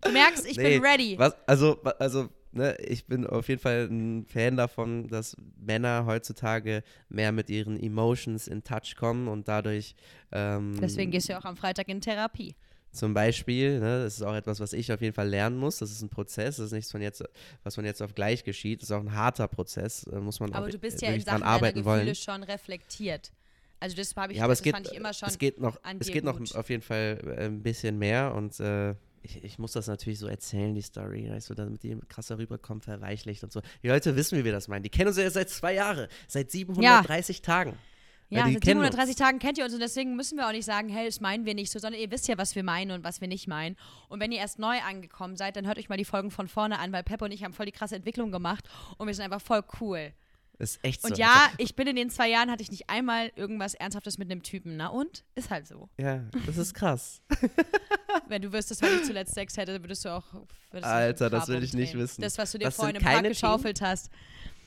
[0.00, 1.18] Du merkst, ich Nee, bin ready.
[1.18, 6.82] Was, also, also ne, ich bin auf jeden Fall ein Fan davon, dass Männer heutzutage
[7.08, 9.94] mehr mit ihren Emotions in Touch kommen und dadurch
[10.32, 12.54] ähm, Deswegen gehst du ja auch am Freitag in Therapie.
[12.92, 15.78] Zum Beispiel, ne, das ist auch etwas, was ich auf jeden Fall lernen muss.
[15.78, 17.24] Das ist ein Prozess, das ist nichts von jetzt,
[17.62, 18.82] was von jetzt auf gleich geschieht.
[18.82, 21.40] Das ist auch ein harter Prozess, muss man Aber auch du bist ja in Sachen
[21.40, 22.14] deiner Gefühle wollen.
[22.14, 23.32] schon reflektiert.
[23.80, 25.58] Also das habe ich, Ja, aber das es geht, fand ich immer schon es geht
[25.58, 29.58] noch, es geht noch auf jeden Fall äh, ein bisschen mehr und äh, ich, ich
[29.58, 33.52] muss das natürlich so erzählen, die Story, weißt du, damit die krasser rüberkommt, verweichlicht und
[33.52, 33.60] so.
[33.82, 34.82] Die Leute wissen, wie wir das meinen.
[34.82, 37.78] Die kennen uns ja seit zwei Jahren, seit 730 Tagen.
[38.28, 40.64] Ja, die seit kennen 730 Tagen kennt ihr uns und deswegen müssen wir auch nicht
[40.64, 43.04] sagen, hey, das meinen wir nicht so, sondern ihr wisst ja, was wir meinen und
[43.04, 43.76] was wir nicht meinen.
[44.08, 46.78] Und wenn ihr erst neu angekommen seid, dann hört euch mal die Folgen von vorne
[46.78, 49.42] an, weil Peppo und ich haben voll die krasse Entwicklung gemacht und wir sind einfach
[49.42, 50.12] voll cool.
[50.62, 51.08] Das ist echt so.
[51.08, 54.30] Und ja, ich bin in den zwei Jahren, hatte ich nicht einmal irgendwas Ernsthaftes mit
[54.30, 54.76] einem Typen.
[54.76, 55.24] Na und?
[55.34, 55.88] Ist halt so.
[55.98, 57.20] Ja, das ist krass.
[58.28, 60.22] Wenn du wüsstest, wenn ich zuletzt Sex hätte, würdest du auch.
[60.70, 62.22] Würdest Alter, das will ich nicht wissen.
[62.22, 64.08] Das, was du dir Das vorhin im Park geschaufelt hast.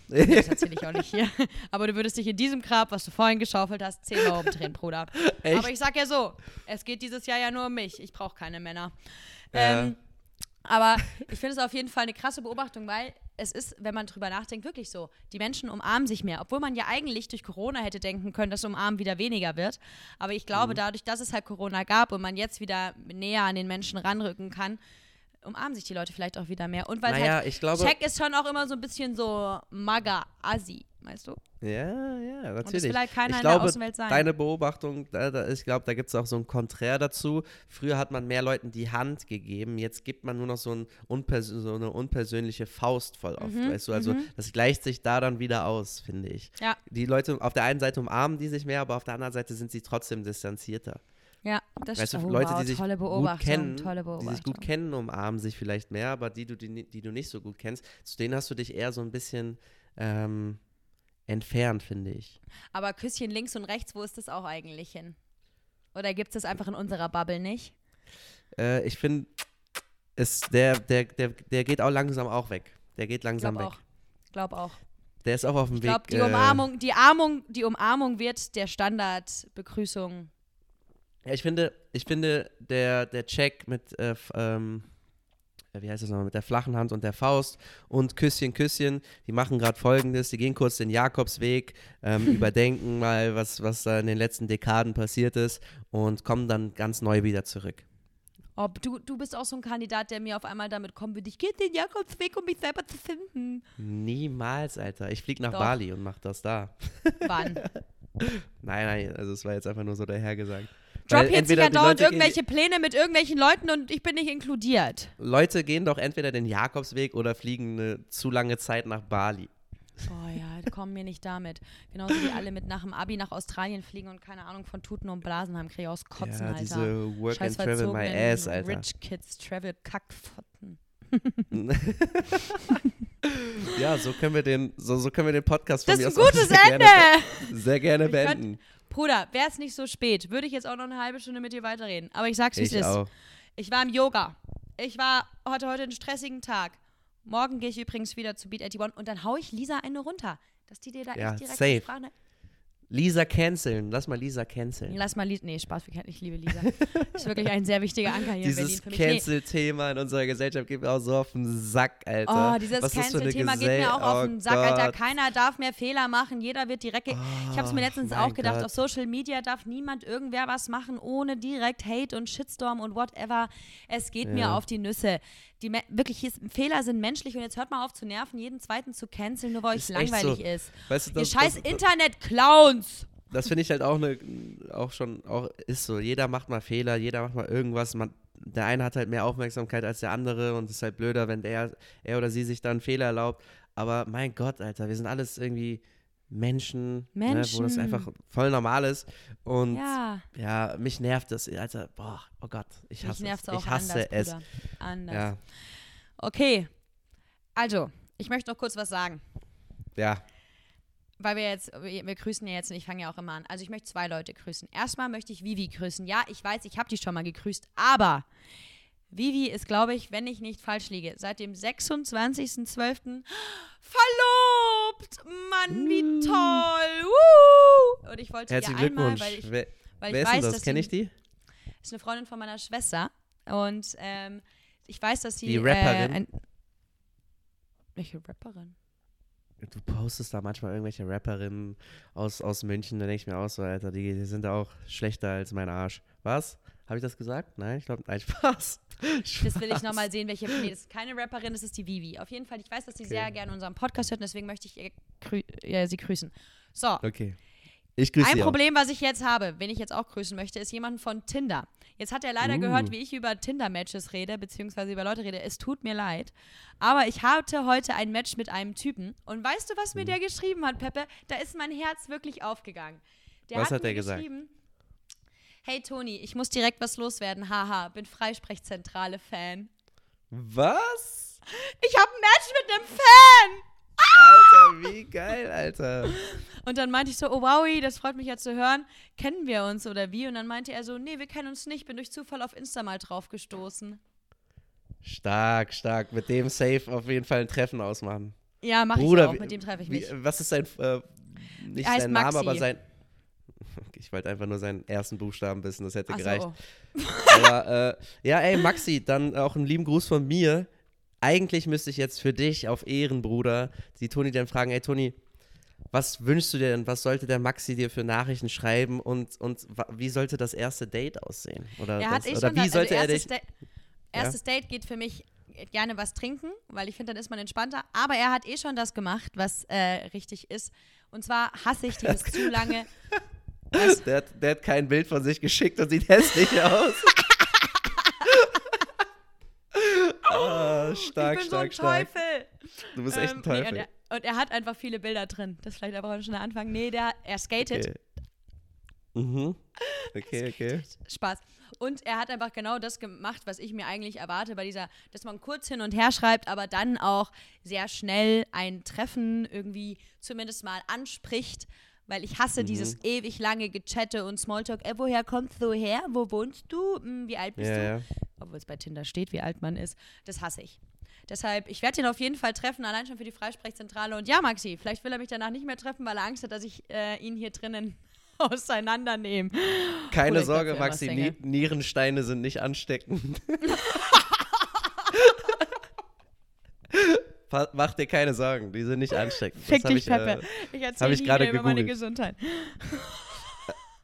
[0.07, 1.27] Nee, das erzähle ich auch nicht hier.
[1.71, 5.07] Aber du würdest dich in diesem Grab, was du vorhin geschaufelt hast, zehnmal umdrehen, Bruder.
[5.41, 5.57] Echt?
[5.57, 6.33] Aber ich sag ja so,
[6.67, 7.99] es geht dieses Jahr ja nur um mich.
[7.99, 8.91] Ich brauche keine Männer.
[9.51, 9.85] Ja.
[9.85, 9.95] Ähm,
[10.61, 10.97] aber
[11.31, 14.29] ich finde es auf jeden Fall eine krasse Beobachtung, weil es ist, wenn man drüber
[14.29, 15.09] nachdenkt, wirklich so.
[15.33, 18.63] Die Menschen umarmen sich mehr, obwohl man ja eigentlich durch Corona hätte denken können, dass
[18.63, 19.79] Umarmen wieder weniger wird.
[20.19, 20.77] Aber ich glaube, Mhm.
[20.77, 24.49] dadurch, dass es halt Corona gab und man jetzt wieder näher an den Menschen ranrücken
[24.49, 24.79] kann,
[25.43, 26.89] umarmen sich die Leute vielleicht auch wieder mehr.
[26.89, 27.83] Und weil naja, halt ich glaube.
[27.83, 31.35] Check ist schon auch immer so ein bisschen so Maga-Assi, weißt du?
[31.61, 31.69] Ja,
[32.19, 32.83] ja, Und das natürlich.
[32.83, 34.09] will halt keiner ich in glaube, der Außenwelt sein.
[34.09, 37.43] deine Beobachtung, da, da, ich glaube, da gibt es auch so ein Konträr dazu.
[37.69, 40.87] Früher hat man mehr Leuten die Hand gegeben, jetzt gibt man nur noch so, ein
[41.07, 43.93] unpers so eine unpersönliche Faust voll oft, Mhm, weißt du?
[43.93, 46.51] Also das gleicht sich da dann wieder aus, finde ich.
[46.59, 46.75] Ja.
[46.89, 49.53] Die Leute, auf der einen Seite umarmen die sich mehr, aber auf der anderen Seite
[49.55, 50.99] sind sie trotzdem distanzierter.
[51.43, 54.93] ja, das Weißt du, oh, Leute, wow, die sich gut kennen, die sich gut kennen,
[54.93, 58.17] umarmen sich vielleicht mehr, aber die, du, die, die du nicht so gut kennst, zu
[58.17, 59.57] denen hast du dich eher so ein bisschen
[59.97, 60.57] ähm,
[61.27, 62.41] entfernt, finde ich.
[62.71, 65.15] Aber Küsschen links und rechts, wo ist das auch eigentlich hin?
[65.93, 67.73] Oder gibt es das einfach in unserer Bubble nicht?
[68.57, 69.27] Äh, ich finde,
[70.51, 72.77] der, der, der, der geht auch langsam auch weg.
[72.97, 73.79] Der geht langsam Glaub weg.
[73.79, 74.31] auch.
[74.31, 74.71] Glaub auch.
[75.25, 75.89] Der ist auch auf dem Ich Weg.
[75.89, 80.29] glaube, die äh, Umarmung, die Armung, die Umarmung wird der Standardbegrüßung.
[81.25, 84.94] Ja, ich finde, ich finde, der, der Check mit, äh, ähm, äh,
[85.81, 87.57] wie heißt das nochmal, mit der flachen Hand und der Faust
[87.87, 91.73] und Küsschen, Küsschen, die machen gerade folgendes, die gehen kurz den Jakobsweg,
[92.03, 95.61] ähm, überdenken mal, was, was da in den letzten Dekaden passiert ist
[95.91, 97.83] und kommen dann ganz neu wieder zurück.
[98.57, 101.27] Ob du, du bist auch so ein Kandidat, der mir auf einmal damit kommen würde,
[101.27, 103.63] ich gehe den Jakobsweg, um mich selber zu finden.
[103.77, 105.11] Niemals, Alter.
[105.11, 105.59] Ich fliege nach Doch.
[105.59, 106.73] Bali und mach das da.
[107.27, 107.59] Wann?
[108.61, 110.69] Nein, nein, also es war jetzt einfach nur so dahergesagt.
[111.07, 115.09] Drop jetzt die dauernd irgendwelche Pläne mit irgendwelchen Leuten und ich bin nicht inkludiert.
[115.17, 119.49] Leute gehen doch entweder den Jakobsweg oder fliegen eine zu lange Zeit nach Bali.
[120.09, 121.59] Oh ja, kommen mir nicht damit.
[121.93, 125.09] Genauso wie alle mit nach dem Abi nach Australien fliegen und keine Ahnung von Tuten
[125.09, 126.59] und Blasen haben, kriege ich aus Kotzen, ja, Alter.
[126.59, 128.67] diese Work Scheiß and Travel my ass, Alter.
[128.67, 130.79] Rich Kids Travel Kackfotten.
[133.79, 136.21] ja, so können wir den, so, so können wir den Podcast Das von ist mir
[136.23, 136.85] ein aus gutes sehr Ende!
[136.85, 137.23] Gerne,
[137.61, 138.59] sehr gerne Ich könnt- beenden.
[138.89, 141.53] Bruder, wäre es nicht so spät, würde ich jetzt auch noch eine halbe Stunde mit
[141.53, 142.09] dir weiterreden.
[142.13, 142.85] Aber ich sag's, wie es ist.
[142.85, 143.07] auch.
[143.55, 144.35] Ich war im Yoga.
[144.77, 146.73] Ich war hatte heute einen stressigen Tag.
[147.23, 150.39] Morgen gehe ich übrigens wieder zu Beat 81 und dann hau ich Lisa eine runter.
[150.67, 151.71] Dass die dir da Ja, echt direkt safe.
[151.71, 152.11] die Sprache.
[152.89, 153.89] Lisa canceln.
[153.91, 154.95] Lass mal Lisa canceln.
[154.95, 155.45] Lass mal Lisa.
[155.45, 156.59] Nee, Spaß, ich liebe Lisa.
[157.13, 160.99] ist wirklich ein sehr wichtiger Anker hier Dieses Cancel-Thema in unserer Gesellschaft geht mir auch
[160.99, 162.53] so auf den Sack, Alter.
[162.55, 164.85] Oh, dieses Cancel-Thema geht mir auch auf Oh den Sack, Alter.
[164.85, 164.95] Gott.
[164.95, 167.05] Keiner darf mehr Fehler machen, jeder wird direkt.
[167.05, 167.15] ge-
[167.51, 168.65] ich habe es mir Oh, letztens auch gedacht, Gott.
[168.65, 173.49] auf Social Media darf niemand irgendwer was machen, ohne direkt Hate und Shitstorm und whatever.
[173.87, 174.57] Es geht mir Ja.
[174.57, 175.19] auf die Nüsse.
[175.61, 178.59] Die wirklich, hier ist, Fehler sind menschlich und jetzt hört mal auf zu nerven, jeden
[178.59, 180.43] zweiten zu canceln, nur weil euch langweilig so.
[180.43, 180.71] ist.
[180.89, 183.07] Weißt du, Ihr das, scheiß das, das, Internet-Clowns!
[183.35, 184.17] das finde ich halt auch eine,
[184.73, 185.99] auch schon, auch ist so.
[185.99, 187.93] Jeder macht mal Fehler, jeder macht mal irgendwas.
[187.93, 191.27] Man, der eine hat halt mehr Aufmerksamkeit als der andere und es ist halt blöder,
[191.27, 191.71] wenn der,
[192.03, 193.43] er oder sie sich dann Fehler erlaubt.
[193.75, 195.81] Aber mein Gott, Alter, wir sind alles irgendwie
[196.35, 197.79] Menschen, Ne, wo das Menschen.
[197.81, 199.07] einfach voll normal ist.
[199.43, 201.89] Und ja, Ja, mich nervt das, Alter.
[201.95, 203.49] Boah, oh Gott, ich mich hasse nervt es.
[203.49, 204.27] auch Ich hasse anders, es.
[204.33, 204.41] Bruder.
[204.79, 205.15] Anders.
[205.15, 205.37] Ja,
[206.17, 206.67] Okay,
[207.53, 209.21] also, ich möchte noch kurz was sagen.
[209.95, 210.21] ja.
[211.17, 213.45] Weil wir jetzt, wir, wir grüßen ja jetzt und ich fange ja auch immer an.
[213.47, 214.67] Also ich möchte zwei Leute grüßen.
[214.73, 216.05] Erstmal möchte ich Vivi grüßen.
[216.07, 218.25] Ja, ich weiß, ich habe die schon mal gegrüßt, aber
[219.11, 223.23] Vivi ist, glaube ich, wenn ich nicht falsch liege, seit dem 26.12.
[224.97, 225.25] verlobt.
[225.49, 226.21] Mann, wie Uh.
[226.21, 227.05] toll.
[227.05, 228.11] Uh.
[228.11, 229.67] Und ich wollte Herzlichen ihr einmal, weil ich, weil
[229.99, 230.53] wer ich weiß, das?
[230.55, 231.09] dass Kenne ich die?
[231.81, 233.11] ist eine Freundin von meiner Schwester
[233.45, 234.41] und ähm,
[234.87, 236.11] ich weiß, dass sie Die Rapperin?
[236.11, 236.27] Äh, ein,
[237.95, 238.75] welche Rapperin?
[239.71, 241.75] Du postest da manchmal irgendwelche Rapperinnen
[242.13, 245.29] aus, aus München, da denke ich mir auch so, Alter, die, die sind auch schlechter
[245.29, 246.01] als mein Arsch.
[246.23, 246.59] Was?
[246.87, 247.57] Habe ich das gesagt?
[247.57, 248.79] Nein, ich glaube, nein, Spaß.
[249.43, 250.47] Das will ich nochmal sehen, welche.
[250.47, 252.17] Nee, das ist keine Rapperin, das ist die Vivi.
[252.19, 253.13] Auf jeden Fall, ich weiß, dass sie Okay.
[253.15, 256.31] sehr gerne unseren Podcast hört, und deswegen möchte ich ihr grü äh, sie grüßen.
[256.73, 257.35] So, Okay.
[257.97, 260.69] Ich grüße Ein Problem, was ich jetzt habe, wen ich jetzt auch grüßen möchte, ist
[260.73, 261.65] jemanden von Tinder.
[261.97, 262.59] Jetzt hat er leider Uh.
[262.59, 265.41] gehört, wie ich über Tinder-Matches rede, beziehungsweise über Leute rede.
[265.41, 266.33] Es tut mir leid.
[266.79, 269.15] Aber ich hatte heute ein Match mit einem Typen.
[269.23, 270.07] Und weißt du, was mir Hm.
[270.07, 271.07] der geschrieben hat, Peppe?
[271.29, 272.99] Da ist mein Herz wirklich aufgegangen.
[273.49, 274.23] Der Was hat, hat der mir gesagt?
[275.67, 277.49] Hey Toni, ich muss direkt was loswerden.
[277.49, 279.67] Haha, bin Freisprechzentrale-Fan.
[280.29, 281.39] Was?
[281.81, 283.71] Ich habe ein Match mit einem Fan!
[284.17, 286.07] Alter, wie geil, Alter.
[286.65, 288.85] Und dann meinte ich so, oh wow, das freut mich ja zu hören.
[289.17, 290.27] Kennen wir uns oder wie?
[290.27, 291.85] Und dann meinte er so, nee, wir kennen uns nicht.
[291.87, 293.99] Bin durch Zufall auf Insta mal drauf gestoßen.
[295.01, 296.11] Stark, stark.
[296.13, 298.35] Mit dem Safe auf jeden Fall ein Treffen ausmachen.
[298.61, 299.33] Ja, mach Bruder, ich auch.
[299.33, 300.07] wie- Mit dem treffe ich Wie, mich.
[300.11, 300.99] was ist sein, äh,
[301.65, 302.37] nicht Er heißt sein Name, Maxi.
[302.39, 302.79] aber sein.
[303.99, 306.47] Ich wollte einfach nur seinen ersten Buchstaben wissen, das hätte Ach gereicht.
[306.93, 307.01] so.
[307.45, 310.67] Aber äh, ja, ey, Maxi, dann auch einen lieben Gruß von mir.
[311.21, 315.13] Eigentlich müsste ich jetzt für dich auf Ehren, Bruder, die Toni dann fragen, ey Toni,
[315.91, 316.87] was wünschst du dir denn?
[316.87, 321.23] Was sollte der Maxi dir für Nachrichten schreiben und, und wie sollte das erste Date
[321.23, 321.65] aussehen?
[321.79, 323.39] Oder, Er das, hat eh oder schon wie also sollte er erstes, dich.
[324.11, 325.23] Da erstes Date geht für mich
[325.71, 327.83] gerne was trinken, weil ich finde, dann ist man entspannter.
[327.93, 330.71] Aber er hat eh schon das gemacht, was äh, richtig ist.
[331.11, 332.85] Und zwar hasse ich dieses zu lange.
[333.75, 334.03] Was?
[334.03, 336.93] Der hat, der hat kein Bild von sich geschickt und sieht hässlich aus.
[340.29, 342.13] ah, stark, ich bin stark, so ein stark.
[342.13, 342.45] Teufel.
[342.95, 343.63] Du bist echt ein Ähm, Teufel.
[343.63, 345.57] Nee, und, er, und er hat einfach viele Bilder drin.
[345.61, 346.71] Das ist vielleicht aber auch schon der Anfang.
[346.71, 347.87] Nee, der, er skatet.
[347.87, 347.99] okay.
[349.13, 349.55] Mhm.
[350.13, 350.81] Okay, okay.
[351.07, 351.39] Spaß.
[351.79, 355.23] Und er hat einfach genau das gemacht, was ich mir eigentlich erwarte bei dieser, dass
[355.23, 357.31] man kurz hin und her schreibt, aber dann auch
[357.63, 361.67] sehr schnell ein Treffen irgendwie zumindest mal anspricht,
[362.07, 362.67] weil ich hasse Mhm.
[362.67, 364.85] dieses ewig lange Gechatte und Smalltalk.
[364.85, 366.01] Äh, woher kommst du her?
[366.09, 366.97] Wo wohnst du?
[366.97, 367.83] Hm, wie alt bist Ja, du?
[367.83, 368.01] ja.
[368.39, 369.97] Obwohl es bei Tinder steht, wie alt man ist.
[370.25, 370.79] Das hasse ich.
[371.29, 374.15] Deshalb, ich werde ihn auf jeden Fall treffen, allein schon für die Freisprechzentrale.
[374.15, 376.51] Und ja, Maxi, vielleicht will er mich danach nicht mehr treffen, weil er Angst hat,
[376.51, 377.95] dass ich äh, ihn hier drinnen
[378.37, 379.49] auseinandernehme.
[380.11, 381.33] Keine Oder Sorge, Maxi.
[381.41, 383.41] Nierensteine sind nicht ansteckend.
[387.73, 389.61] Mach dir keine Sorgen, die sind nicht ansteckend.
[389.61, 390.45] Das Fick hab dich, ich, äh, Peppe.
[390.71, 391.85] ich erzähle ich gerade über meine.
[391.85, 392.35] Gesundheit.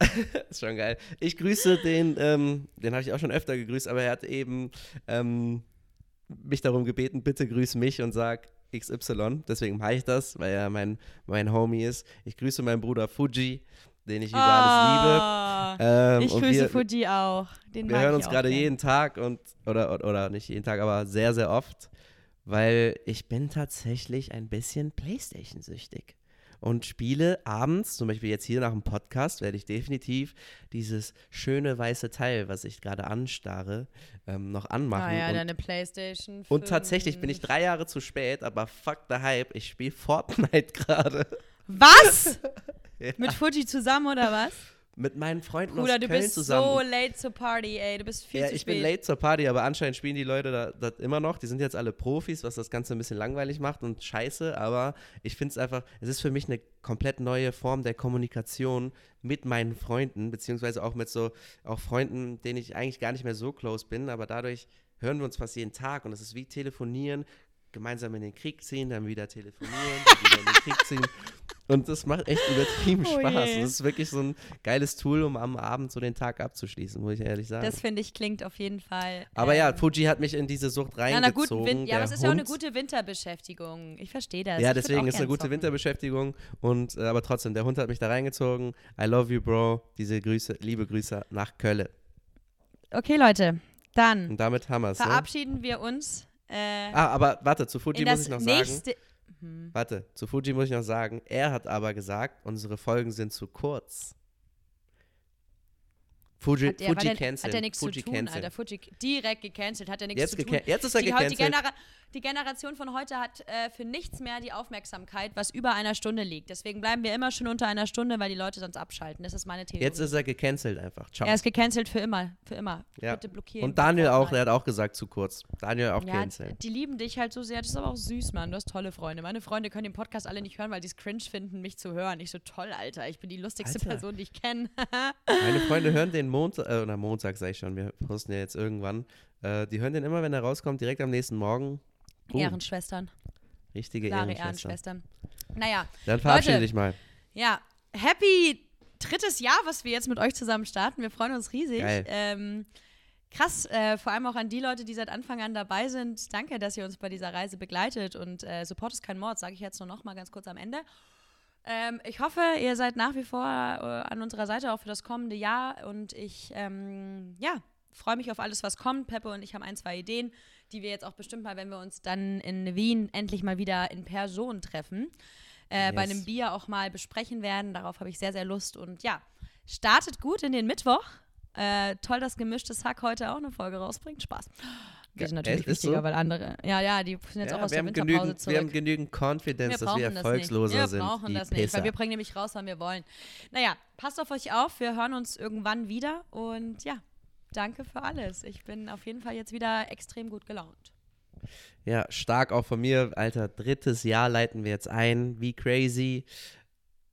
[0.50, 0.96] ist schon geil.
[1.20, 4.70] Ich grüße den, ähm, den habe ich auch schon öfter gegrüßt, aber er hat eben
[5.06, 5.62] ähm,
[6.28, 9.42] mich darum gebeten, bitte grüß mich und sag XY.
[9.46, 12.06] Deswegen mache ich das, weil er mein, mein Homie ist.
[12.24, 13.62] Ich grüße meinen Bruder Fuji,
[14.06, 15.22] den ich über alles liebe.
[15.22, 17.48] Ah, Ähm, ich grüße wir, Fuji auch.
[17.74, 21.06] Den Wir hören uns gerade jeden Tag und oder, oder oder nicht jeden Tag, aber
[21.06, 21.90] sehr sehr oft,
[22.44, 26.16] weil ich bin tatsächlich ein bisschen Playstation süchtig
[26.62, 30.34] und spiele abends, zum Beispiel jetzt hier nach dem Podcast, werde ich definitiv
[30.72, 33.88] dieses schöne weiße Teil, was ich gerade anstarre,
[34.28, 35.02] ähm, noch anmachen.
[35.02, 36.44] Ah ja, und, deine Playstation.
[36.48, 37.46] und tatsächlich bin ich 5.
[37.48, 41.26] drei Jahre zu spät, aber fuck the Hype, ich spiele Fortnite gerade.
[41.66, 42.38] Was?
[42.98, 43.10] Ja.
[43.16, 44.52] Mit Fuji zusammen oder was?
[44.94, 46.66] Mit meinen Freunden Bruder, aus du Köln bist zusammen.
[46.66, 47.96] so late zur Party, ey.
[47.96, 48.74] Du bist viel ja, zu ich spät.
[48.74, 51.38] bin late zur Party, aber anscheinend spielen die Leute da, das immer noch.
[51.38, 54.94] Die sind jetzt alle Profis, was das Ganze ein bisschen langweilig macht und scheiße, aber
[55.22, 59.46] ich finde es einfach, es ist für mich eine komplett neue Form der Kommunikation mit
[59.46, 61.30] meinen Freunden, beziehungsweise auch mit so,
[61.64, 64.66] auch Freunden, denen ich eigentlich gar nicht mehr so close bin, aber dadurch
[64.98, 67.24] hören wir uns fast jeden Tag und es ist wie telefonieren,
[67.72, 71.06] gemeinsam in den Krieg ziehen, dann wieder telefonieren, dann wieder in den Krieg ziehen.
[71.68, 73.32] Und das macht echt übertrieben Oh Spaß.
[73.32, 73.54] je.
[73.54, 77.00] Und das ist wirklich so ein geiles Tool, um am Abend so den Tag abzuschließen,
[77.00, 77.64] muss ich ehrlich sagen.
[77.64, 79.26] das finde ich klingt auf jeden Fall.
[79.34, 81.64] Aber ja, ähm, Fuji hat mich in diese Sucht reingezogen.
[81.64, 82.50] Win ja, aber es ist ja auch eine Hund.
[82.50, 83.96] gute Winterbeschäftigung.
[83.98, 84.60] Ich verstehe das.
[84.60, 85.50] Ja, Ich deswegen ist eine gern gute zocken.
[85.52, 86.34] Winterbeschäftigung.
[86.60, 88.74] Und, äh, aber trotzdem, der Hund hat mich da reingezogen.
[89.00, 89.82] I love you, Bro.
[89.98, 91.90] Diese Grüße, liebe Grüße nach Kölle.
[92.90, 93.60] Okay, Leute,
[93.94, 94.98] dann Und damit haben wir es.
[94.98, 95.06] Ne?
[95.06, 98.82] verabschieden wir uns äh, Ah, aber warte, zu Fuji muss ich noch sagen.
[99.28, 99.46] Nächste.
[99.46, 99.70] Hm.
[99.72, 101.22] Warte, zu Fuji muss ich noch sagen.
[101.26, 104.14] Er hat aber gesagt, unsere Folgen sind zu kurz.
[106.42, 107.44] Fuji, Hat der, Fuji der, cancel.
[107.46, 108.36] hat der nichts Fuji zu tun, cancel.
[108.36, 108.50] Alter.
[108.50, 110.58] Fuji direkt gecancelt, hat er nichts Jetzt, zu tun.
[110.66, 111.38] jetzt ist er Die, heu- die, gecancelt.
[111.54, 111.72] Genera
[112.14, 116.24] die Generation von heute hat äh, für nichts mehr die Aufmerksamkeit, was über einer Stunde
[116.24, 116.50] liegt.
[116.50, 119.22] Deswegen bleiben wir immer schon unter einer Stunde, weil die Leute sonst abschalten.
[119.22, 119.82] Das ist meine Theorie.
[119.82, 121.10] Jetzt ist er gecancelt einfach.
[121.10, 121.26] Ciao.
[121.26, 122.36] er ist gecancelt für immer.
[122.44, 122.84] Für immer.
[123.00, 123.14] Ja.
[123.14, 123.70] Bitte blockieren.
[123.70, 125.42] Und Daniel auch, der hat auch gesagt zu kurz.
[125.58, 126.54] Daniel auch Ja, cancel.
[126.60, 127.58] die lieben dich halt so sehr.
[127.62, 128.50] Das ist aber auch süß, Mann.
[128.50, 129.22] Du hast tolle Freunde.
[129.22, 131.92] Meine Freunde können den Podcast alle nicht hören, weil die es cringe finden, mich zu
[131.94, 132.20] hören.
[132.20, 133.08] Ich so, toll, Alter.
[133.08, 133.88] Ich bin die lustigste Alter.
[133.88, 134.68] Person, die ich kenne.
[135.26, 138.56] Meine Freunde hören den Montag, äh, oder Montag sag ich schon, wir posten ja jetzt
[138.56, 139.06] irgendwann.
[139.42, 141.80] Äh, die hören den immer, wenn er rauskommt, direkt am nächsten Morgen.
[142.28, 142.40] Boom.
[142.40, 143.10] Ehrenschwestern.
[143.74, 145.02] Richtige Klare Ehrenschwestern.
[145.02, 145.02] Ehrenschwestern.
[145.54, 146.62] Naja, Dann verabschiede Leute.
[146.66, 146.94] dich mal.
[147.34, 147.60] Ja,
[147.92, 148.66] happy
[148.98, 151.02] drittes Jahr, was wir jetzt mit euch zusammen starten.
[151.02, 151.82] Wir freuen uns riesig.
[151.84, 152.66] Ähm,
[153.30, 156.32] krass, äh, vor allem auch an die Leute, die seit Anfang an dabei sind.
[156.32, 159.54] Danke, dass ihr uns bei dieser Reise begleitet und äh, Support ist kein Mord, sage
[159.54, 160.78] ich jetzt nur noch mal ganz kurz am Ende.
[161.64, 165.04] Ähm, ich hoffe, ihr seid nach wie vor äh, an unserer Seite auch für das
[165.04, 169.06] kommende Jahr und ich, ähm, ja, freue mich auf alles, was kommt.
[169.06, 170.32] Peppe und ich haben ein, zwei Ideen,
[170.72, 173.90] die wir jetzt auch bestimmt mal, wenn wir uns dann in Wien endlich mal wieder
[173.90, 175.10] in Person treffen,
[175.70, 175.94] äh, yes.
[175.94, 177.74] bei einem Bier auch mal besprechen werden.
[177.74, 178.76] Darauf habe ich sehr, sehr Lust.
[178.76, 179.22] Und ja,
[179.66, 181.04] startet gut in den Mittwoch.
[181.54, 184.22] Äh, toll, dass gemischtes Hack heute auch eine Folge rausbringt.
[184.22, 184.48] Spaß.
[185.14, 186.02] Die sind natürlich wichtiger, so?
[186.02, 186.56] weil andere.
[186.64, 188.54] Ja, ja, die sind jetzt ja, auch aus der Winterpause genügend, zurück.
[188.54, 191.00] Wir haben genügend Confidence, wir dass wir erfolgsloser das sind.
[191.00, 193.04] Wir brauchen das nicht, weil wir bringen nämlich raus, wann wir wollen.
[193.50, 194.80] Naja, passt auf euch auf.
[194.80, 196.24] Wir hören uns irgendwann wieder.
[196.30, 197.02] Und ja,
[197.52, 198.42] danke für alles.
[198.42, 200.92] Ich bin auf jeden Fall jetzt wieder extrem gut gelaunt.
[201.84, 203.12] Ja, stark auch von mir.
[203.14, 205.40] Alter, drittes Jahr leiten wir jetzt ein.
[205.40, 206.24] Wie crazy.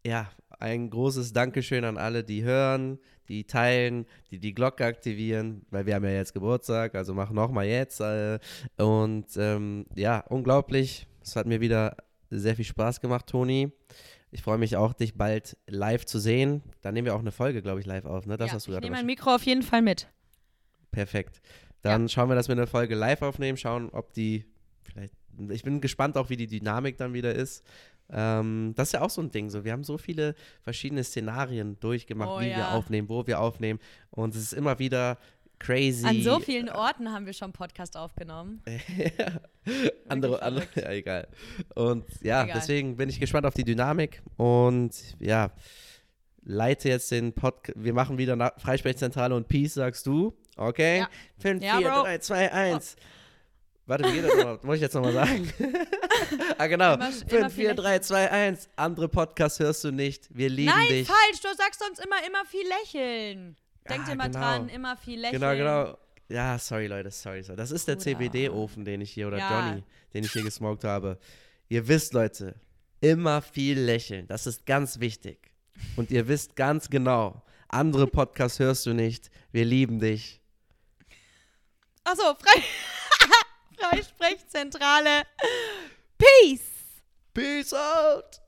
[0.05, 2.99] Ja, ein großes Dankeschön an alle, die hören,
[3.29, 7.67] die teilen, die die Glocke aktivieren, weil wir haben ja jetzt Geburtstag, also mach nochmal
[7.67, 8.01] jetzt.
[8.01, 8.39] Äh,
[8.77, 11.07] und ähm, ja, unglaublich.
[11.21, 11.95] Es hat mir wieder
[12.31, 13.71] sehr viel Spaß gemacht, Toni.
[14.31, 16.63] Ich freue mich auch, dich bald live zu sehen.
[16.81, 18.25] Dann nehmen wir auch eine Folge, glaube ich, live auf.
[18.25, 18.37] Ne?
[18.37, 20.07] Das ja, hast du ich nehme mein Mikro auf jeden Fall mit.
[20.91, 21.41] Perfekt.
[21.81, 22.07] Dann ja.
[22.09, 24.45] schauen wir, dass wir eine Folge live aufnehmen, schauen, ob die
[24.83, 25.13] vielleicht.
[25.49, 27.63] Ich bin gespannt auch, wie die Dynamik dann wieder ist.
[28.11, 29.49] Ähm, das ist ja auch so ein Ding.
[29.49, 32.57] So, wir haben so viele verschiedene Szenarien durchgemacht, oh, wie ja.
[32.57, 33.79] wir aufnehmen, wo wir aufnehmen.
[34.11, 35.17] Und es ist immer wieder
[35.59, 36.05] crazy.
[36.05, 38.61] An so vielen Orten haben wir schon Podcast aufgenommen.
[40.07, 41.27] andere, andere, ja, egal.
[41.75, 42.55] Und ja, egal.
[42.55, 45.51] deswegen bin ich gespannt auf die Dynamik und ja,
[46.43, 47.77] leite jetzt den Podcast.
[47.81, 50.33] Wir machen wieder Freisprechzentrale und Peace, sagst du.
[50.55, 50.99] Okay?
[50.99, 51.09] Ja.
[51.39, 52.01] 5, ja, 4, Bro.
[52.03, 52.95] 3, 2, 1.
[52.97, 53.01] Oh.
[53.89, 54.61] Warte, wie geht das noch?
[54.61, 55.51] Muss ich jetzt nochmal sagen?
[56.59, 56.93] ah, genau.
[56.93, 58.69] Immer, 5, 4, 3, 2, 1.
[58.75, 60.27] Andere Podcasts hörst du nicht.
[60.29, 61.07] Wir lieben Nein, dich.
[61.07, 61.41] Nein, falsch.
[61.41, 63.57] Du sagst sonst immer, immer viel lächeln.
[63.89, 64.39] Denk dir mal genau.
[64.39, 65.41] dran, immer viel lächeln.
[65.41, 65.97] Genau, genau.
[66.27, 67.41] Ja, sorry, Leute, sorry.
[67.41, 67.57] sorry.
[67.57, 69.69] Das ist der CBD-Ofen, den ich hier, oder ja.
[69.69, 69.83] Johnny,
[70.13, 71.17] den ich hier gesmoked habe.
[71.67, 72.53] Ihr wisst, Leute,
[73.01, 74.27] immer viel lächeln.
[74.27, 75.51] Das ist ganz wichtig.
[75.95, 79.31] Und ihr wisst ganz genau, andere Podcasts hörst du nicht.
[79.51, 80.41] Wir lieben dich.
[82.03, 82.61] Achso, frei.
[83.79, 85.23] Freisprechzentrale.
[86.17, 87.01] Peace.
[87.33, 88.39] Peace out.